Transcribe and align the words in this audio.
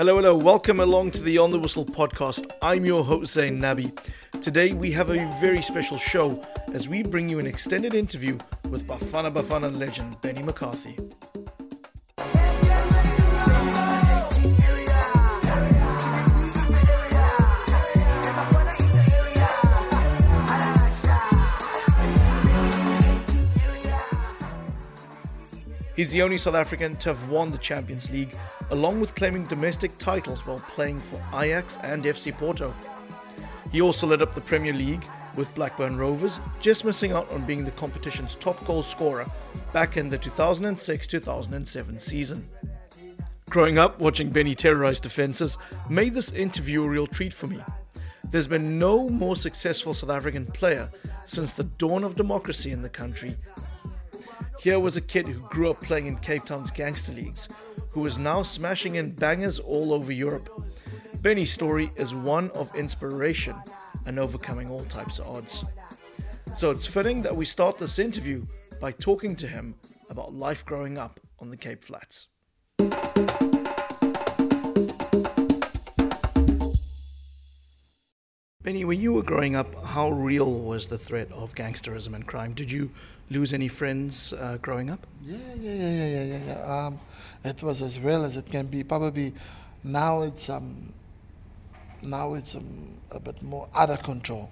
Hello, 0.00 0.16
hello. 0.16 0.34
Welcome 0.34 0.80
along 0.80 1.10
to 1.10 1.22
the 1.22 1.36
On 1.36 1.50
the 1.50 1.58
Whistle 1.58 1.84
podcast. 1.84 2.50
I'm 2.62 2.86
your 2.86 3.04
host, 3.04 3.34
Zain 3.34 3.58
Nabi. 3.58 3.94
Today 4.40 4.72
we 4.72 4.90
have 4.92 5.10
a 5.10 5.26
very 5.42 5.60
special 5.60 5.98
show 5.98 6.42
as 6.72 6.88
we 6.88 7.02
bring 7.02 7.28
you 7.28 7.38
an 7.38 7.46
extended 7.46 7.92
interview 7.92 8.38
with 8.70 8.86
Bafana 8.86 9.30
Bafana 9.30 9.78
legend 9.78 10.18
Benny 10.22 10.42
McCarthy. 10.42 10.96
He's 26.00 26.08
the 26.08 26.22
only 26.22 26.38
South 26.38 26.54
African 26.54 26.96
to 26.96 27.10
have 27.10 27.28
won 27.28 27.50
the 27.50 27.58
Champions 27.58 28.10
League, 28.10 28.34
along 28.70 29.00
with 29.00 29.14
claiming 29.14 29.42
domestic 29.42 29.98
titles 29.98 30.46
while 30.46 30.60
playing 30.60 31.02
for 31.02 31.22
Ajax 31.38 31.76
and 31.82 32.02
FC 32.02 32.32
Porto. 32.32 32.74
He 33.70 33.82
also 33.82 34.06
led 34.06 34.22
up 34.22 34.32
the 34.32 34.40
Premier 34.40 34.72
League 34.72 35.04
with 35.36 35.54
Blackburn 35.54 35.98
Rovers, 35.98 36.40
just 36.58 36.86
missing 36.86 37.12
out 37.12 37.30
on 37.30 37.44
being 37.44 37.66
the 37.66 37.70
competition's 37.72 38.34
top 38.36 38.64
goal 38.64 38.82
scorer 38.82 39.26
back 39.74 39.98
in 39.98 40.08
the 40.08 40.16
2006 40.16 41.06
2007 41.06 41.98
season. 41.98 42.48
Growing 43.50 43.78
up, 43.78 44.00
watching 44.00 44.30
Benny 44.30 44.54
terrorize 44.54 45.00
defences 45.00 45.58
made 45.90 46.14
this 46.14 46.32
interview 46.32 46.82
a 46.82 46.88
real 46.88 47.06
treat 47.06 47.34
for 47.34 47.46
me. 47.46 47.60
There's 48.30 48.48
been 48.48 48.78
no 48.78 49.06
more 49.10 49.36
successful 49.36 49.92
South 49.92 50.08
African 50.08 50.46
player 50.46 50.90
since 51.26 51.52
the 51.52 51.64
dawn 51.64 52.04
of 52.04 52.16
democracy 52.16 52.72
in 52.72 52.80
the 52.80 52.88
country 52.88 53.36
here 54.60 54.78
was 54.78 54.98
a 54.98 55.00
kid 55.00 55.26
who 55.26 55.40
grew 55.48 55.70
up 55.70 55.80
playing 55.80 56.06
in 56.06 56.18
Cape 56.18 56.44
Town's 56.44 56.70
gangster 56.70 57.12
leagues, 57.12 57.48
who 57.88 58.04
is 58.04 58.18
now 58.18 58.42
smashing 58.42 58.96
in 58.96 59.12
bangers 59.12 59.58
all 59.58 59.94
over 59.94 60.12
Europe. 60.12 60.50
Benny's 61.22 61.50
story 61.50 61.90
is 61.96 62.14
one 62.14 62.50
of 62.50 62.74
inspiration 62.74 63.56
and 64.04 64.18
overcoming 64.18 64.70
all 64.70 64.84
types 64.84 65.18
of 65.18 65.28
odds. 65.28 65.64
So 66.56 66.70
it's 66.70 66.86
fitting 66.86 67.22
that 67.22 67.34
we 67.34 67.46
start 67.46 67.78
this 67.78 67.98
interview 67.98 68.46
by 68.82 68.92
talking 68.92 69.34
to 69.36 69.46
him 69.46 69.74
about 70.10 70.34
life 70.34 70.62
growing 70.66 70.98
up 70.98 71.20
on 71.38 71.48
the 71.48 71.56
Cape 71.56 71.82
Flats. 71.82 72.28
Benny, 78.62 78.84
when 78.84 79.00
you 79.00 79.14
were 79.14 79.22
growing 79.22 79.56
up, 79.56 79.74
how 79.86 80.10
real 80.10 80.60
was 80.60 80.86
the 80.86 80.98
threat 80.98 81.32
of 81.32 81.54
gangsterism 81.54 82.14
and 82.14 82.26
crime? 82.26 82.52
Did 82.52 82.70
you 82.70 82.90
lose 83.30 83.54
any 83.54 83.68
friends 83.68 84.34
uh, 84.34 84.58
growing 84.60 84.90
up? 84.90 85.06
Yeah, 85.24 85.38
yeah, 85.58 85.72
yeah, 85.72 85.90
yeah, 85.90 86.22
yeah, 86.24 86.44
yeah. 86.44 86.86
Um, 86.86 87.00
it 87.42 87.62
was 87.62 87.80
as 87.80 87.98
real 87.98 88.22
as 88.22 88.36
it 88.36 88.50
can 88.50 88.66
be. 88.66 88.84
Probably 88.84 89.32
now 89.82 90.20
it's 90.20 90.50
um, 90.50 90.92
now 92.02 92.34
it's 92.34 92.54
um, 92.54 93.00
a 93.12 93.18
bit 93.18 93.42
more 93.42 93.66
out 93.74 93.88
of 93.88 94.02
control 94.02 94.50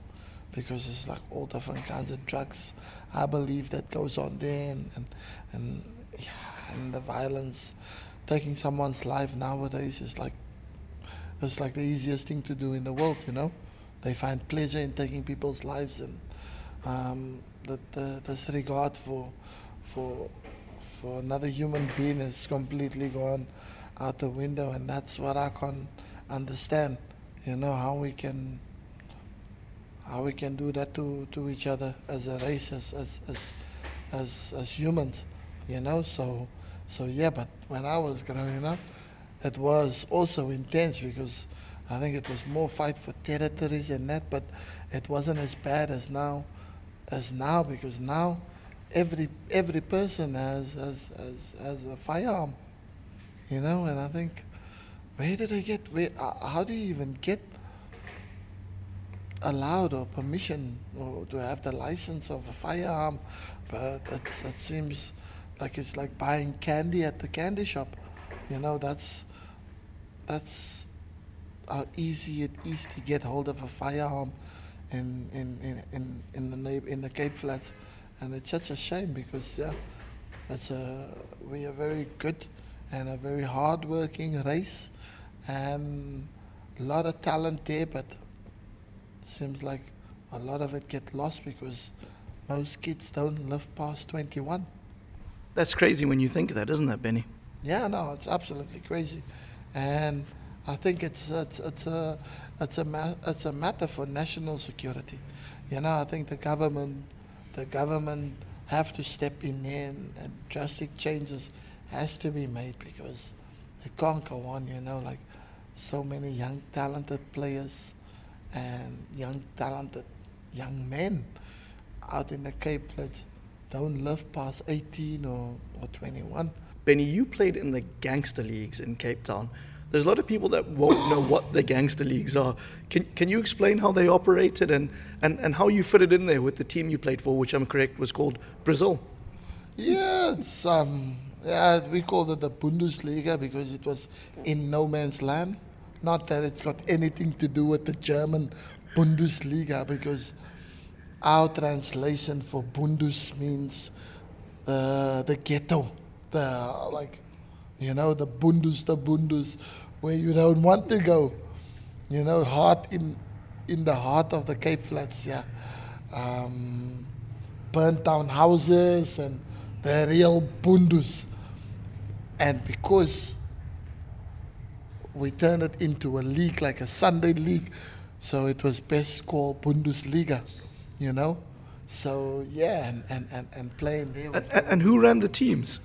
because 0.53 0.89
it's 0.89 1.07
like 1.07 1.21
all 1.29 1.45
different 1.45 1.85
kinds 1.85 2.11
of 2.11 2.25
drugs. 2.25 2.73
I 3.13 3.27
believe 3.27 3.69
that 3.71 3.91
goes 3.91 4.17
on 4.17 4.39
there, 4.39 4.73
and 4.73 4.91
and 4.97 5.07
and, 5.53 5.83
yeah, 6.19 6.31
and 6.73 6.95
the 6.95 7.01
violence, 7.01 7.75
taking 8.27 8.57
someone's 8.57 9.05
life 9.05 9.37
nowadays 9.37 10.01
is 10.01 10.19
like 10.19 10.33
it's 11.43 11.61
like 11.61 11.75
the 11.75 11.83
easiest 11.83 12.27
thing 12.27 12.41
to 12.41 12.55
do 12.55 12.73
in 12.73 12.85
the 12.85 12.93
world, 12.95 13.19
you 13.27 13.35
know. 13.35 13.53
They 14.03 14.15
find 14.15 14.47
pleasure 14.49 14.79
in 14.79 14.93
taking 14.93 15.25
people's 15.25 15.65
lives, 15.65 16.01
and 16.01 16.19
um, 16.85 17.43
the, 17.65 17.79
the 17.93 18.23
disregard 18.27 18.97
for 18.97 19.31
for 19.83 20.31
for 20.81 21.21
another 21.21 21.49
human 21.49 21.91
being 21.97 22.21
is 22.21 22.47
completely 22.47 23.09
gone 23.09 23.47
out 24.01 24.19
the 24.19 24.29
window, 24.29 24.73
and 24.73 24.89
that's 24.89 25.19
what 25.19 25.37
I 25.37 25.49
can't 25.51 25.87
understand. 26.31 26.97
You 27.45 27.57
know 27.57 27.75
how 27.75 27.95
we 27.95 28.13
can 28.13 28.61
how 30.07 30.23
we 30.23 30.33
can 30.33 30.57
do 30.57 30.73
that 30.73 30.95
to, 30.95 31.27
to 31.33 31.51
each 31.51 31.67
other 31.67 31.95
as 32.09 32.29
a 32.29 32.39
race, 32.39 32.73
as 32.73 32.95
as 32.95 33.21
as 33.29 33.53
as, 34.13 34.55
as 34.57 34.71
humans. 34.71 35.25
You 35.69 35.81
know, 35.81 36.03
so 36.03 36.49
so 36.87 37.05
yeah. 37.05 37.31
But 37.31 37.49
when 37.69 37.85
I 37.85 37.99
was 37.99 38.23
growing 38.23 38.65
up, 38.65 38.79
it 39.45 39.59
was 39.59 40.07
also 40.11 40.51
intense 40.51 41.01
because 41.01 41.47
I 41.91 41.99
think 41.99 42.17
it 42.17 42.29
was 42.29 42.47
more 42.47 42.69
fight 42.69 42.99
for 42.99 43.13
territories 43.25 43.91
and 43.91 44.09
that, 44.11 44.29
but 44.29 44.43
it 44.93 45.09
wasn't 45.09 45.39
as 45.39 45.55
bad 45.55 45.91
as 45.91 46.11
now, 46.11 46.45
as 47.09 47.33
now 47.33 47.63
because 47.63 47.99
now 47.99 48.41
every 48.93 49.29
every 49.51 49.81
person 49.81 50.35
has 50.35 50.75
has 50.75 51.11
has, 51.17 51.55
has 51.63 51.87
a 51.87 51.97
firearm, 51.97 52.55
you 53.49 53.61
know. 53.61 53.85
And 53.87 53.99
I 53.99 54.09
think, 54.09 54.45
where 55.17 55.37
did 55.37 55.53
I 55.53 55.61
get? 55.61 55.93
Where? 55.93 56.11
Uh, 56.19 56.47
how 56.47 56.63
do 56.63 56.73
you 56.75 56.91
even 56.91 57.15
get 57.21 57.41
allowed 59.43 59.95
or 59.95 60.05
permission 60.07 60.79
or 60.99 61.25
to 61.27 61.37
have 61.37 61.63
the 61.63 61.73
license 61.73 62.31
of 62.31 62.47
a 62.49 62.53
firearm? 62.53 63.19
But 63.71 64.03
it 64.13 64.29
seems 64.57 65.15
like 65.61 65.79
it's 65.79 65.97
like 65.97 66.17
buying 66.19 66.55
candy 66.61 67.05
at 67.05 67.19
the 67.19 67.29
candy 67.29 67.65
shop. 67.65 67.89
You 68.51 68.59
know, 68.59 68.79
that's 68.79 69.27
that's 70.27 70.88
how 71.69 71.87
easy 71.97 72.43
it 72.43 72.51
is 72.65 72.87
to 72.87 73.01
get 73.01 73.23
hold 73.23 73.49
of 73.49 73.63
a 73.63 73.69
firearm 73.69 74.33
in 74.91 75.29
in, 75.33 75.59
in, 75.63 75.83
in, 75.93 76.23
in 76.35 76.63
the 76.65 76.83
in 76.87 77.01
the 77.01 77.11
Cape 77.11 77.35
Flats, 77.35 77.73
and 78.21 78.35
it's 78.35 78.51
such 78.51 78.71
a 78.71 78.77
shame 78.77 79.13
because 79.13 79.59
yeah, 79.59 79.73
it's 80.49 80.71
a 80.71 81.15
we 81.51 81.67
are 81.67 81.73
very 81.73 82.07
good 82.19 82.47
and 82.91 83.09
a 83.09 83.17
very 83.17 83.43
hard-working 83.43 84.43
race, 84.45 84.91
and 85.47 86.27
a 86.81 86.83
lot 86.83 87.05
of 87.05 87.21
talent 87.21 87.65
there, 87.67 87.87
but 87.87 88.07
it 89.23 89.29
seems 89.29 89.63
like 89.63 89.83
a 90.33 90.39
lot 90.39 90.63
of 90.63 90.75
it 90.75 90.89
get 90.89 91.13
lost 91.15 91.45
because 91.45 91.93
most 92.49 92.81
kids 92.81 93.11
don't 93.11 93.49
live 93.49 93.67
past 93.75 94.09
21. 94.09 94.65
That's 95.55 95.75
crazy 95.75 96.07
when 96.07 96.19
you 96.19 96.29
think 96.29 96.51
of 96.51 96.55
that, 96.57 96.71
isn't 96.71 96.87
that, 96.87 97.03
Benny? 97.03 97.25
Yeah, 97.63 97.89
no, 97.89 98.13
it's 98.13 98.29
absolutely 98.29 98.81
crazy, 98.81 99.23
and 99.75 100.25
I 100.69 100.77
think 100.77 101.03
it's 101.03 101.31
it's 101.31 101.61
it's 101.61 101.87
a 101.87 102.19
it's 102.61 102.77
a 102.77 103.17
it's 103.27 103.47
a 103.47 103.53
matter 103.53 103.87
for 103.87 104.05
national 104.05 104.59
security. 104.59 105.19
You 105.71 105.81
know, 105.81 105.95
I 105.95 106.05
think 106.05 106.29
the 106.29 106.37
government 106.37 107.05
the 107.55 107.65
government 107.65 108.35
have 108.67 108.93
to 108.93 109.03
step 109.03 109.43
in 109.45 109.65
and, 109.65 110.13
and 110.21 110.31
drastic 110.51 110.95
changes 110.99 111.49
has 111.91 112.19
to 112.19 112.31
be 112.31 112.47
made 112.47 112.79
because 112.81 113.33
it 113.87 113.97
can't 113.97 114.23
go 114.29 114.43
on. 114.43 114.69
You 114.69 114.83
know, 114.83 114.99
like 114.99 115.21
so 115.73 116.05
many 116.05 116.31
young 116.31 116.61
talented 116.73 117.21
players 117.33 117.95
and 118.53 119.07
young 119.17 119.43
talented 119.57 120.05
young 120.53 120.87
men 120.87 121.25
out 122.13 122.31
in 122.31 122.43
the 122.45 122.53
Cape 122.53 122.93
Flats 122.93 123.25
don't 123.71 124.05
live 124.05 124.31
past 124.33 124.63
18 124.69 125.25
or, 125.25 125.55
or 125.81 125.89
21. 125.95 126.51
Benny, 126.85 127.05
you 127.05 127.25
played 127.25 127.57
in 127.57 127.71
the 127.71 127.83
gangster 128.03 128.43
leagues 128.43 128.81
in 128.81 128.97
Cape 128.97 129.23
Town 129.23 129.49
there's 129.91 130.05
a 130.05 130.09
lot 130.09 130.19
of 130.19 130.27
people 130.27 130.49
that 130.51 130.67
won't 130.69 131.09
know 131.09 131.21
what 131.21 131.53
the 131.53 131.63
gangster 131.63 132.05
leagues 132.05 132.37
are. 132.37 132.55
Can, 132.91 133.07
can 133.17 133.29
you 133.29 133.39
explain 133.39 133.79
how 133.79 133.91
they 133.91 134.07
operated 134.07 134.71
and, 134.71 134.91
and, 135.23 135.39
and 135.41 135.55
how 135.55 135.69
you 135.69 135.83
fitted 135.83 136.13
in 136.13 136.27
there 136.27 136.43
with 136.43 136.57
the 136.57 136.65
team 136.65 136.91
you 136.91 136.99
played 136.99 137.23
for, 137.23 137.39
which 137.39 137.55
I'm 137.55 137.65
correct 137.65 137.99
was 137.99 138.13
called 138.13 138.39
Brazil? 138.65 139.01
Yeah, 139.77 140.33
it's 140.33 140.67
um, 140.67 141.17
yeah, 141.45 141.81
we 141.89 142.03
called 142.03 142.31
it 142.33 142.41
the 142.41 142.51
Bundesliga 142.51 143.39
because 143.39 143.73
it 143.73 143.87
was 143.87 144.09
in 144.45 144.71
no 144.71 144.87
man's 144.87 145.23
land. 145.23 145.57
Not 146.03 146.27
that 146.29 146.45
it's 146.45 146.61
got 146.61 146.77
anything 146.89 147.33
to 147.35 147.49
do 147.49 147.65
with 147.65 147.85
the 147.85 147.93
German 147.95 148.51
Bundesliga, 148.95 149.87
because 149.87 150.35
our 151.23 151.49
translation 151.49 152.41
for 152.41 152.63
Bundus 152.63 153.37
means 153.37 153.91
uh, 154.67 155.23
the 155.23 155.37
ghetto, 155.37 155.91
the 156.31 156.89
like 156.93 157.21
you 157.79 157.95
know, 157.95 158.15
the 158.15 158.27
bundus, 158.27 158.83
the 158.83 158.97
bundus, 158.97 159.57
where 160.01 160.15
you 160.15 160.33
don't 160.33 160.63
want 160.63 160.89
to 160.89 160.99
go. 160.99 161.33
You 162.11 162.25
know, 162.25 162.45
heart 162.45 162.93
in 162.93 163.17
in 163.69 163.85
the 163.85 163.95
heart 163.95 164.33
of 164.33 164.47
the 164.47 164.55
Cape 164.55 164.83
Flats, 164.83 165.27
yeah. 165.27 165.43
Um, 166.13 167.07
burnt 167.73 168.05
down 168.05 168.29
houses 168.29 169.19
and 169.19 169.39
the 169.83 170.07
real 170.09 170.41
bundus. 170.41 171.27
And 172.41 172.65
because 172.65 173.35
we 175.15 175.31
turned 175.33 175.63
it 175.63 175.83
into 175.83 176.19
a 176.19 176.21
league, 176.21 176.63
like 176.63 176.81
a 176.81 176.87
Sunday 176.87 177.35
league, 177.35 177.73
so 178.21 178.47
it 178.47 178.63
was 178.63 178.81
best 178.81 179.27
called 179.27 179.61
Bundesliga, 179.63 180.43
you 180.99 181.13
know? 181.13 181.39
So, 181.87 182.45
yeah, 182.51 182.89
and, 182.89 183.05
and, 183.09 183.29
and, 183.31 183.49
and 183.53 183.77
playing 183.77 184.13
there. 184.13 184.31
And, 184.35 184.67
and 184.67 184.83
who 184.83 185.01
ran 185.01 185.19
the 185.19 185.29
teams? 185.29 185.81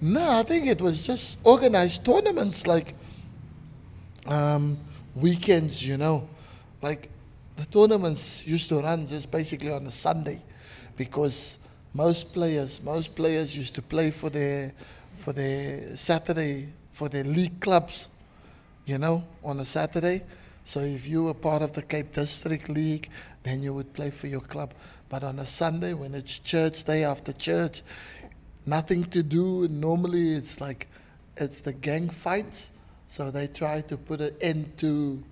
No, 0.00 0.38
I 0.38 0.42
think 0.42 0.66
it 0.66 0.80
was 0.80 1.06
just 1.06 1.38
organized 1.44 2.04
tournaments 2.04 2.66
like 2.66 2.94
um, 4.26 4.78
weekends, 5.14 5.86
you 5.86 5.96
know. 5.96 6.28
Like 6.82 7.10
the 7.56 7.64
tournaments 7.66 8.46
used 8.46 8.68
to 8.68 8.80
run 8.80 9.06
just 9.06 9.30
basically 9.30 9.72
on 9.72 9.86
a 9.86 9.90
Sunday 9.90 10.42
because 10.96 11.58
most 11.94 12.32
players 12.32 12.82
most 12.82 13.14
players 13.14 13.56
used 13.56 13.74
to 13.74 13.82
play 13.82 14.10
for 14.10 14.28
their 14.28 14.72
for 15.16 15.32
their 15.32 15.96
Saturday 15.96 16.68
for 16.92 17.08
their 17.08 17.24
league 17.24 17.60
clubs. 17.60 18.08
you 18.86 18.98
know, 18.98 19.24
on 19.44 19.60
a 19.60 19.64
Saturday. 19.64 20.22
So 20.64 20.80
if 20.80 21.06
you 21.06 21.24
were 21.24 21.34
part 21.34 21.62
of 21.62 21.72
the 21.72 21.82
Cape 21.82 22.12
District 22.12 22.68
League, 22.68 23.10
then 23.42 23.62
you 23.62 23.74
would 23.74 23.92
play 23.92 24.10
for 24.10 24.28
your 24.28 24.40
club. 24.40 24.72
But 25.08 25.22
on 25.22 25.38
a 25.40 25.46
Sunday, 25.46 25.92
when 25.92 26.14
it's 26.14 26.38
church 26.38 26.84
day 26.84 27.04
after 27.04 27.32
church, 27.32 27.82
nothing 28.66 29.04
to 29.06 29.22
do. 29.22 29.68
Normally, 29.68 30.34
it's 30.34 30.60
like 30.60 30.88
it's 31.36 31.60
the 31.60 31.72
gang 31.72 32.08
fights. 32.08 32.72
So 33.08 33.30
they 33.30 33.46
try 33.46 33.80
to 33.82 33.96
put 33.96 34.20
an 34.20 34.36
end 34.40 34.76
to 34.78 35.22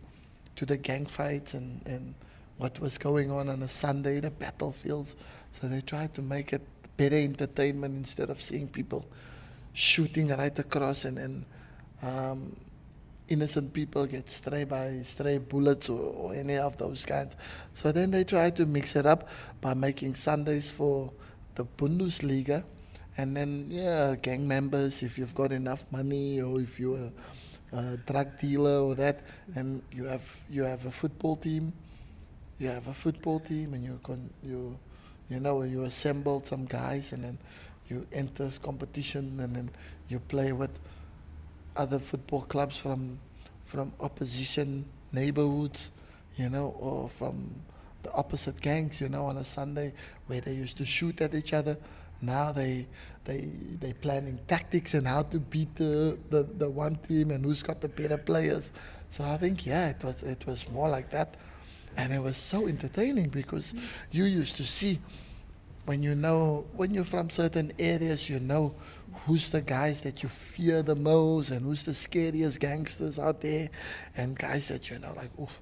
to 0.56 0.64
the 0.64 0.76
gang 0.76 1.06
fights 1.06 1.54
and, 1.54 1.84
and 1.86 2.14
what 2.58 2.78
was 2.78 2.96
going 2.96 3.31
on 3.31 3.48
on 3.48 3.62
a 3.62 3.69
Sunday, 3.69 4.20
the 4.20 4.31
battlefields. 4.31 5.16
So 5.50 5.66
they 5.66 5.81
try 5.81 6.06
to 6.08 6.22
make 6.22 6.52
it 6.52 6.62
better 6.96 7.16
entertainment 7.16 7.96
instead 7.96 8.31
of 8.31 8.40
seeing 8.40 8.69
people 8.69 9.04
shooting 9.72 10.28
right 10.28 10.56
across 10.56 11.04
and, 11.04 11.19
and 11.19 11.44
um, 12.02 12.54
innocent 13.28 13.72
people 13.72 14.06
get 14.06 14.28
stray 14.28 14.64
by 14.64 15.00
stray 15.02 15.38
bullets 15.38 15.88
or, 15.88 15.98
or, 15.98 16.34
any 16.34 16.56
of 16.56 16.76
those 16.76 17.04
kinds. 17.04 17.37
So 17.72 17.90
then 17.90 18.10
they 18.10 18.22
try 18.22 18.50
to 18.50 18.66
mix 18.66 18.94
it 18.96 19.06
up 19.06 19.28
by 19.60 19.75
making 19.75 20.14
Sundays 20.14 20.70
for 20.70 21.12
the 21.54 21.64
Bundesliga. 21.64 22.64
And 23.16 23.37
then, 23.37 23.66
yeah, 23.70 24.16
gang 24.20 24.46
members, 24.46 25.02
if 25.02 25.19
you've 25.19 25.34
got 25.34 25.52
enough 25.52 25.87
money 25.93 26.40
or 26.40 26.61
if 26.61 26.81
you're 26.81 27.11
a, 27.72 27.76
a 27.76 27.96
drug 27.99 28.38
dealer 28.38 28.81
or 28.81 28.94
that, 28.96 29.20
and 29.55 29.82
you 29.93 30.05
have 30.05 30.26
you 30.50 30.62
have 30.62 30.84
a 30.84 30.90
football 30.90 31.37
team, 31.37 31.72
you 32.58 32.69
have 32.69 32.88
a 32.88 32.94
football 32.94 33.38
team, 33.38 33.75
and 33.75 33.84
you 33.84 34.00
con- 34.02 34.31
you 34.43 34.76
you 35.28 35.38
know 35.38 35.62
you 35.62 35.82
assemble 35.82 36.43
some 36.43 36.64
guys, 36.64 37.12
and 37.12 37.22
then 37.22 37.38
you 37.88 38.06
enter 38.12 38.50
competition, 38.62 39.38
and 39.40 39.55
then 39.55 39.70
you 40.08 40.19
play 40.19 40.52
with 40.52 40.81
other 41.76 42.00
football 42.00 42.43
clubs 42.43 42.78
from 42.78 43.19
from 43.61 43.93
opposition 44.00 44.84
neighborhoods, 45.12 45.93
you 46.37 46.50
know, 46.50 46.75
or 46.78 47.08
from 47.08 47.55
the 48.02 48.12
opposite 48.12 48.61
gangs, 48.61 49.00
you 49.00 49.08
know, 49.08 49.25
on 49.25 49.38
a 49.38 49.44
Sunday 49.44 49.93
where 50.26 50.40
they 50.40 50.52
used 50.52 50.76
to 50.76 50.84
shoot 50.84 51.20
at 51.20 51.34
each 51.34 51.52
other. 51.52 51.76
Now 52.20 52.52
they 52.52 52.87
they 53.25 53.49
they 53.81 53.93
planning 53.93 54.38
tactics 54.49 54.94
and 54.94 55.06
how 55.06 55.22
to 55.22 55.40
beat 55.40 55.75
the, 55.76 56.19
the, 56.31 56.43
the 56.43 56.70
one 56.70 56.96
team 56.96 57.31
and 57.31 57.44
who's 57.44 57.62
got 57.62 57.81
the 57.81 57.88
better 57.88 58.19
players. 58.19 58.72
So 59.08 59.25
I 59.25 59.37
think 59.37 59.66
yeah, 59.66 59.90
it 59.90 60.02
was 60.05 60.22
it 60.22 60.46
was 60.46 60.69
more 60.70 60.88
like 60.88 61.11
that, 61.11 61.37
and 61.96 62.12
it 62.12 62.22
was 62.22 62.37
so 62.37 62.66
entertaining 62.66 63.28
because 63.28 63.75
you 64.11 64.25
used 64.25 64.56
to 64.56 64.64
see 64.64 64.99
when 65.87 66.02
you 66.02 66.14
know 66.14 66.66
when 66.75 66.93
you're 66.93 67.05
from 67.05 67.31
certain 67.31 67.72
areas, 67.78 68.28
you 68.31 68.40
know 68.40 68.75
who's 69.26 69.49
the 69.50 69.62
guys 69.62 70.00
that 70.02 70.22
you 70.22 70.28
fear 70.28 70.82
the 70.82 70.96
most 70.96 71.50
and 71.50 71.62
who's 71.64 71.82
the 71.82 71.94
scariest 71.94 72.61
gangsters 72.61 73.19
out 73.19 73.40
there, 73.40 73.69
and 74.16 74.38
guys 74.38 74.69
that 74.69 74.90
you 74.90 74.99
know 74.99 75.12
like 75.16 75.31
oof 75.40 75.61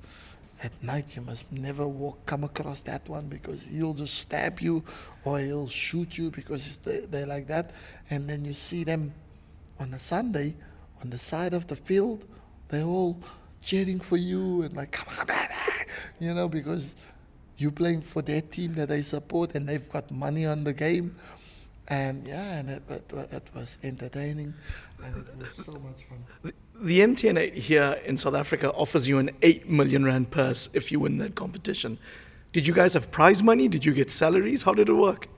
at 0.62 0.72
night 0.82 1.16
you 1.16 1.22
must 1.22 1.50
never 1.52 1.86
walk 1.86 2.24
come 2.24 2.44
across 2.44 2.80
that 2.82 3.06
one 3.08 3.26
because 3.28 3.66
he'll 3.66 3.94
just 3.94 4.14
stab 4.14 4.60
you 4.60 4.82
or 5.24 5.38
he'll 5.40 5.68
shoot 5.68 6.16
you 6.16 6.30
because 6.30 6.78
they, 6.78 7.00
they're 7.00 7.26
like 7.26 7.46
that. 7.48 7.72
And 8.10 8.28
then 8.28 8.44
you 8.44 8.52
see 8.52 8.84
them 8.84 9.12
on 9.80 9.92
a 9.94 9.98
sunday 9.98 10.54
on 11.02 11.10
the 11.10 11.18
side 11.18 11.54
of 11.54 11.66
the 11.66 11.74
field 11.74 12.26
they're 12.68 12.84
all 12.84 13.18
cheering 13.60 13.98
for 13.98 14.16
you 14.16 14.62
and 14.62 14.76
like 14.76 14.92
come 14.92 15.12
on 15.18 15.26
baby 15.26 15.54
you 16.20 16.32
know 16.34 16.48
because 16.48 16.94
you're 17.56 17.72
playing 17.72 18.02
for 18.02 18.22
their 18.22 18.40
team 18.40 18.74
that 18.74 18.88
they 18.88 19.02
support 19.02 19.54
and 19.54 19.68
they've 19.68 19.90
got 19.90 20.10
money 20.10 20.46
on 20.46 20.64
the 20.64 20.72
game. 20.72 21.14
And 21.88 22.26
yeah 22.26 22.58
and 22.58 22.70
it, 22.70 22.82
it, 22.88 23.12
it 23.12 23.50
was 23.54 23.78
entertaining 23.82 24.54
and 25.04 25.16
it 25.16 25.36
was 25.36 25.50
so 25.50 25.72
much 25.72 26.04
fun 26.04 26.52
the 26.80 27.00
MTN 27.00 27.52
here 27.54 28.00
in 28.04 28.16
South 28.16 28.34
Africa 28.34 28.72
offers 28.72 29.08
you 29.08 29.18
an 29.18 29.30
8 29.42 29.68
million 29.68 30.04
rand 30.04 30.30
purse 30.30 30.68
if 30.72 30.90
you 30.90 31.00
win 31.00 31.18
that 31.18 31.34
competition. 31.34 31.98
Did 32.52 32.66
you 32.66 32.74
guys 32.74 32.94
have 32.94 33.10
prize 33.10 33.42
money? 33.42 33.68
Did 33.68 33.84
you 33.84 33.92
get 33.92 34.10
salaries? 34.10 34.62
How 34.62 34.74
did 34.74 34.88
it 34.88 34.94
work? 34.94 35.28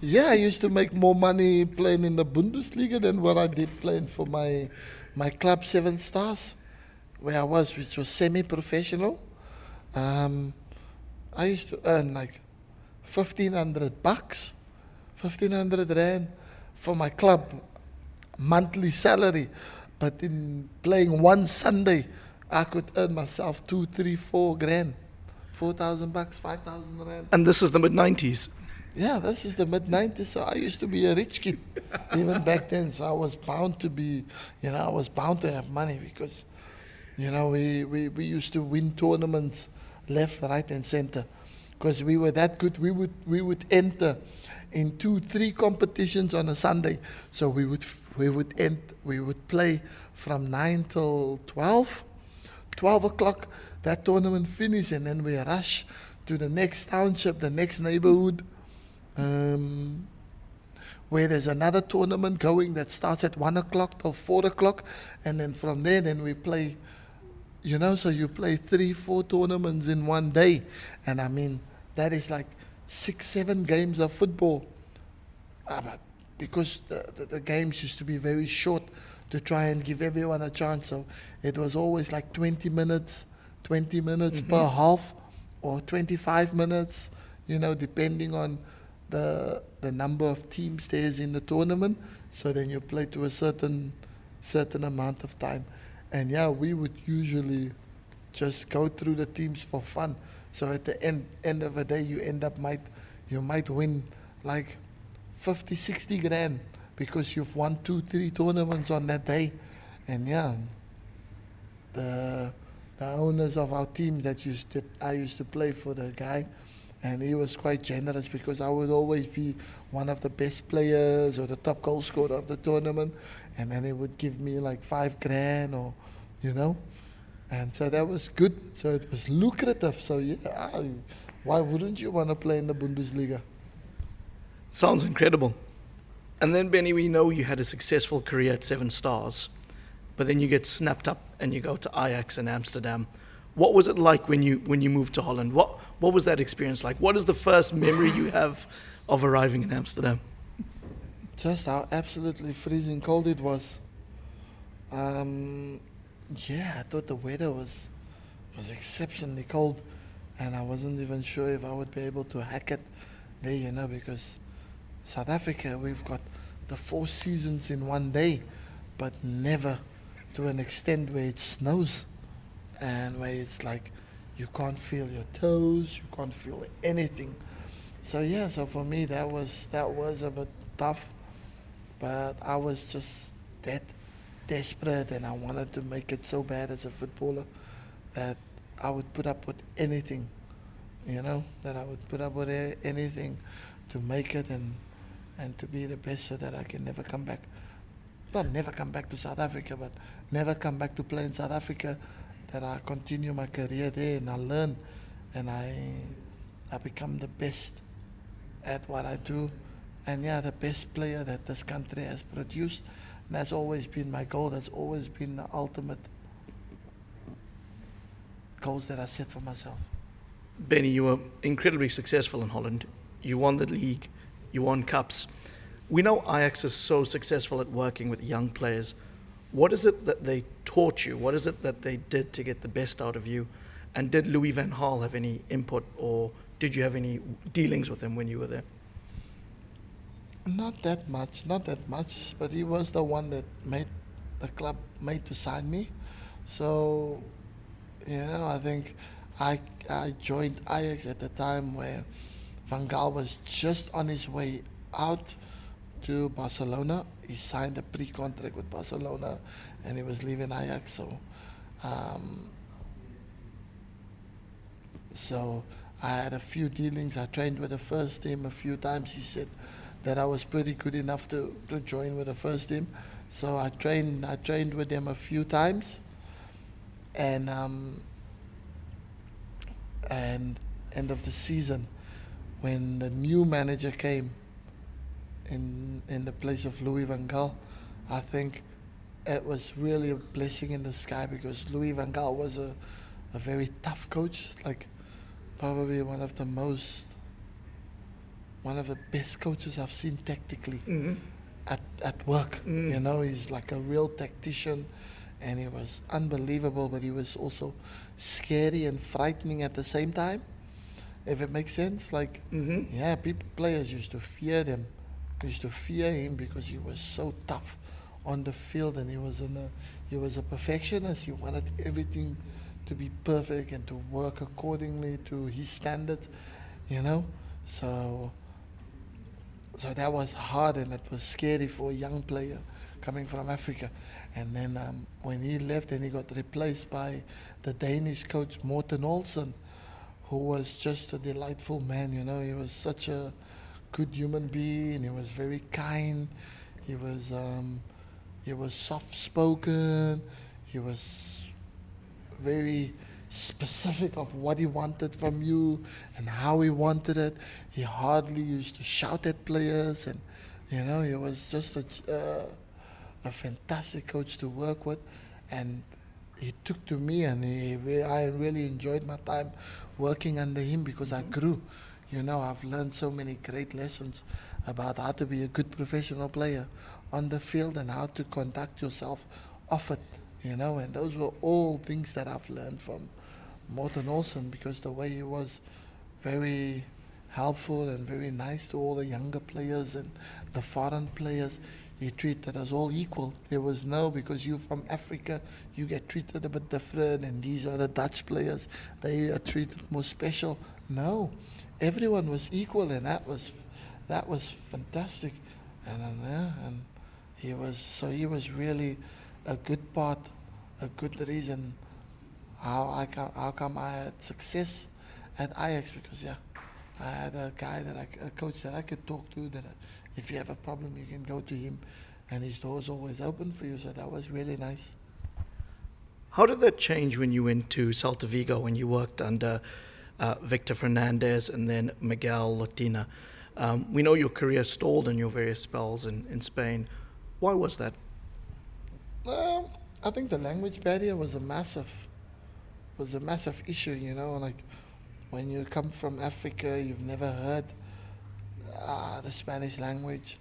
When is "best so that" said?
195.96-196.54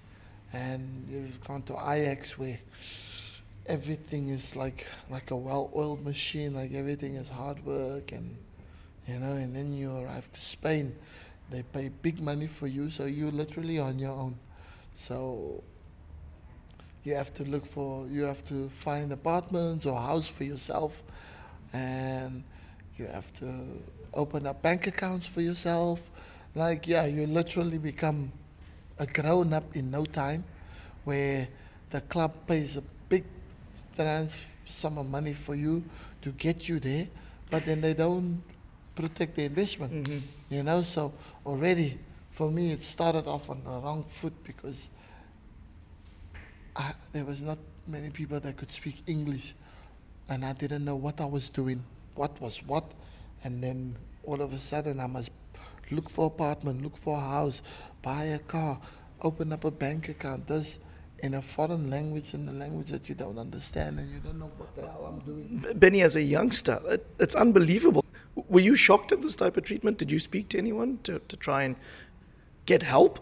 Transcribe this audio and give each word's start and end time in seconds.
and 0.53 1.05
you've 1.09 1.43
gone 1.45 1.61
to 1.63 1.73
Ajax 1.73 2.37
where 2.37 2.59
everything 3.67 4.29
is 4.29 4.55
like 4.55 4.85
like 5.09 5.31
a 5.31 5.35
well-oiled 5.35 6.03
machine, 6.03 6.53
like 6.53 6.73
everything 6.73 7.15
is 7.15 7.29
hard 7.29 7.63
work, 7.65 8.11
and 8.11 8.35
you 9.07 9.19
know, 9.19 9.33
and 9.33 9.55
then 9.55 9.73
you 9.73 9.95
arrive 9.97 10.31
to 10.31 10.41
Spain, 10.41 10.95
they 11.51 11.63
pay 11.63 11.89
big 12.01 12.21
money 12.21 12.47
for 12.47 12.67
you, 12.67 12.89
so 12.89 13.05
you're 13.05 13.31
literally 13.31 13.79
on 13.79 13.99
your 13.99 14.11
own. 14.11 14.37
So 14.95 15.63
you 17.03 17.13
have 17.13 17.33
to 17.35 17.43
look 17.43 17.65
for, 17.65 18.07
you 18.07 18.23
have 18.23 18.43
to 18.45 18.67
find 18.69 19.11
apartments 19.11 19.85
or 19.85 19.99
house 19.99 20.27
for 20.27 20.43
yourself, 20.43 21.03
and 21.73 22.43
you 22.97 23.05
have 23.05 23.31
to 23.33 23.65
open 24.13 24.47
up 24.47 24.61
bank 24.61 24.87
accounts 24.87 25.27
for 25.27 25.41
yourself. 25.41 26.09
Like, 26.55 26.87
yeah, 26.87 27.05
you 27.05 27.27
literally 27.27 27.77
become 27.77 28.31
a 28.97 29.05
grown 29.05 29.53
up 29.53 29.75
in 29.75 29.91
no 29.91 30.05
time, 30.05 30.45
where 31.03 31.47
the 31.89 32.01
club 32.01 32.33
pays 32.47 32.77
a 32.77 32.83
big 33.09 33.25
sum 34.65 34.97
of 34.97 35.05
money 35.09 35.33
for 35.33 35.53
you 35.53 35.83
to 36.21 36.31
get 36.31 36.67
you 36.67 36.79
there, 36.79 37.07
but 37.49 37.65
then 37.65 37.81
they 37.81 37.93
don't 37.93 38.41
protect 38.95 39.35
the 39.35 39.43
investment. 39.43 39.91
Mm-hmm. 40.07 40.19
You 40.49 40.63
know, 40.63 40.81
so 40.81 41.13
already 41.45 41.99
for 42.29 42.49
me 42.49 42.71
it 42.71 42.83
started 42.83 43.27
off 43.27 43.49
on 43.49 43.61
the 43.63 43.69
wrong 43.69 44.03
foot 44.03 44.33
because 44.43 44.89
I, 46.75 46.93
there 47.11 47.25
was 47.25 47.41
not 47.41 47.57
many 47.87 48.09
people 48.09 48.39
that 48.39 48.57
could 48.57 48.71
speak 48.71 49.03
English, 49.07 49.53
and 50.29 50.43
I 50.45 50.53
didn't 50.53 50.85
know 50.85 50.95
what 50.95 51.19
I 51.21 51.25
was 51.25 51.49
doing, 51.49 51.83
what 52.15 52.39
was 52.41 52.63
what, 52.63 52.85
and 53.43 53.61
then 53.61 53.95
all 54.23 54.41
of 54.41 54.53
a 54.53 54.57
sudden 54.57 54.99
I 54.99 55.07
must 55.07 55.31
look 55.91 56.09
for 56.09 56.27
apartment, 56.27 56.83
look 56.83 56.97
for 56.97 57.17
a 57.17 57.21
house, 57.21 57.61
buy 58.01 58.23
a 58.25 58.39
car, 58.39 58.79
open 59.21 59.53
up 59.53 59.63
a 59.63 59.71
bank 59.71 60.09
account. 60.09 60.47
This 60.47 60.79
in 61.19 61.35
a 61.35 61.41
foreign 61.41 61.89
language, 61.89 62.33
in 62.33 62.47
a 62.49 62.51
language 62.51 62.91
that 62.91 63.07
you 63.09 63.15
don't 63.15 63.37
understand, 63.37 63.99
and 63.99 64.07
you 64.09 64.19
don't 64.19 64.39
know 64.39 64.51
what 64.57 64.75
the 64.75 64.81
hell 64.81 65.05
I'm 65.07 65.19
doing. 65.19 65.65
Benny, 65.75 66.01
as 66.01 66.15
a 66.15 66.21
youngster, 66.21 66.79
it, 66.85 67.05
it's 67.19 67.35
unbelievable. 67.35 68.03
Were 68.49 68.59
you 68.59 68.75
shocked 68.75 69.11
at 69.11 69.21
this 69.21 69.35
type 69.35 69.57
of 69.57 69.63
treatment? 69.63 69.97
Did 69.97 70.11
you 70.11 70.19
speak 70.19 70.49
to 70.49 70.57
anyone 70.57 70.99
to, 71.03 71.19
to 71.19 71.37
try 71.37 71.63
and 71.63 71.75
get 72.65 72.81
help? 72.81 73.19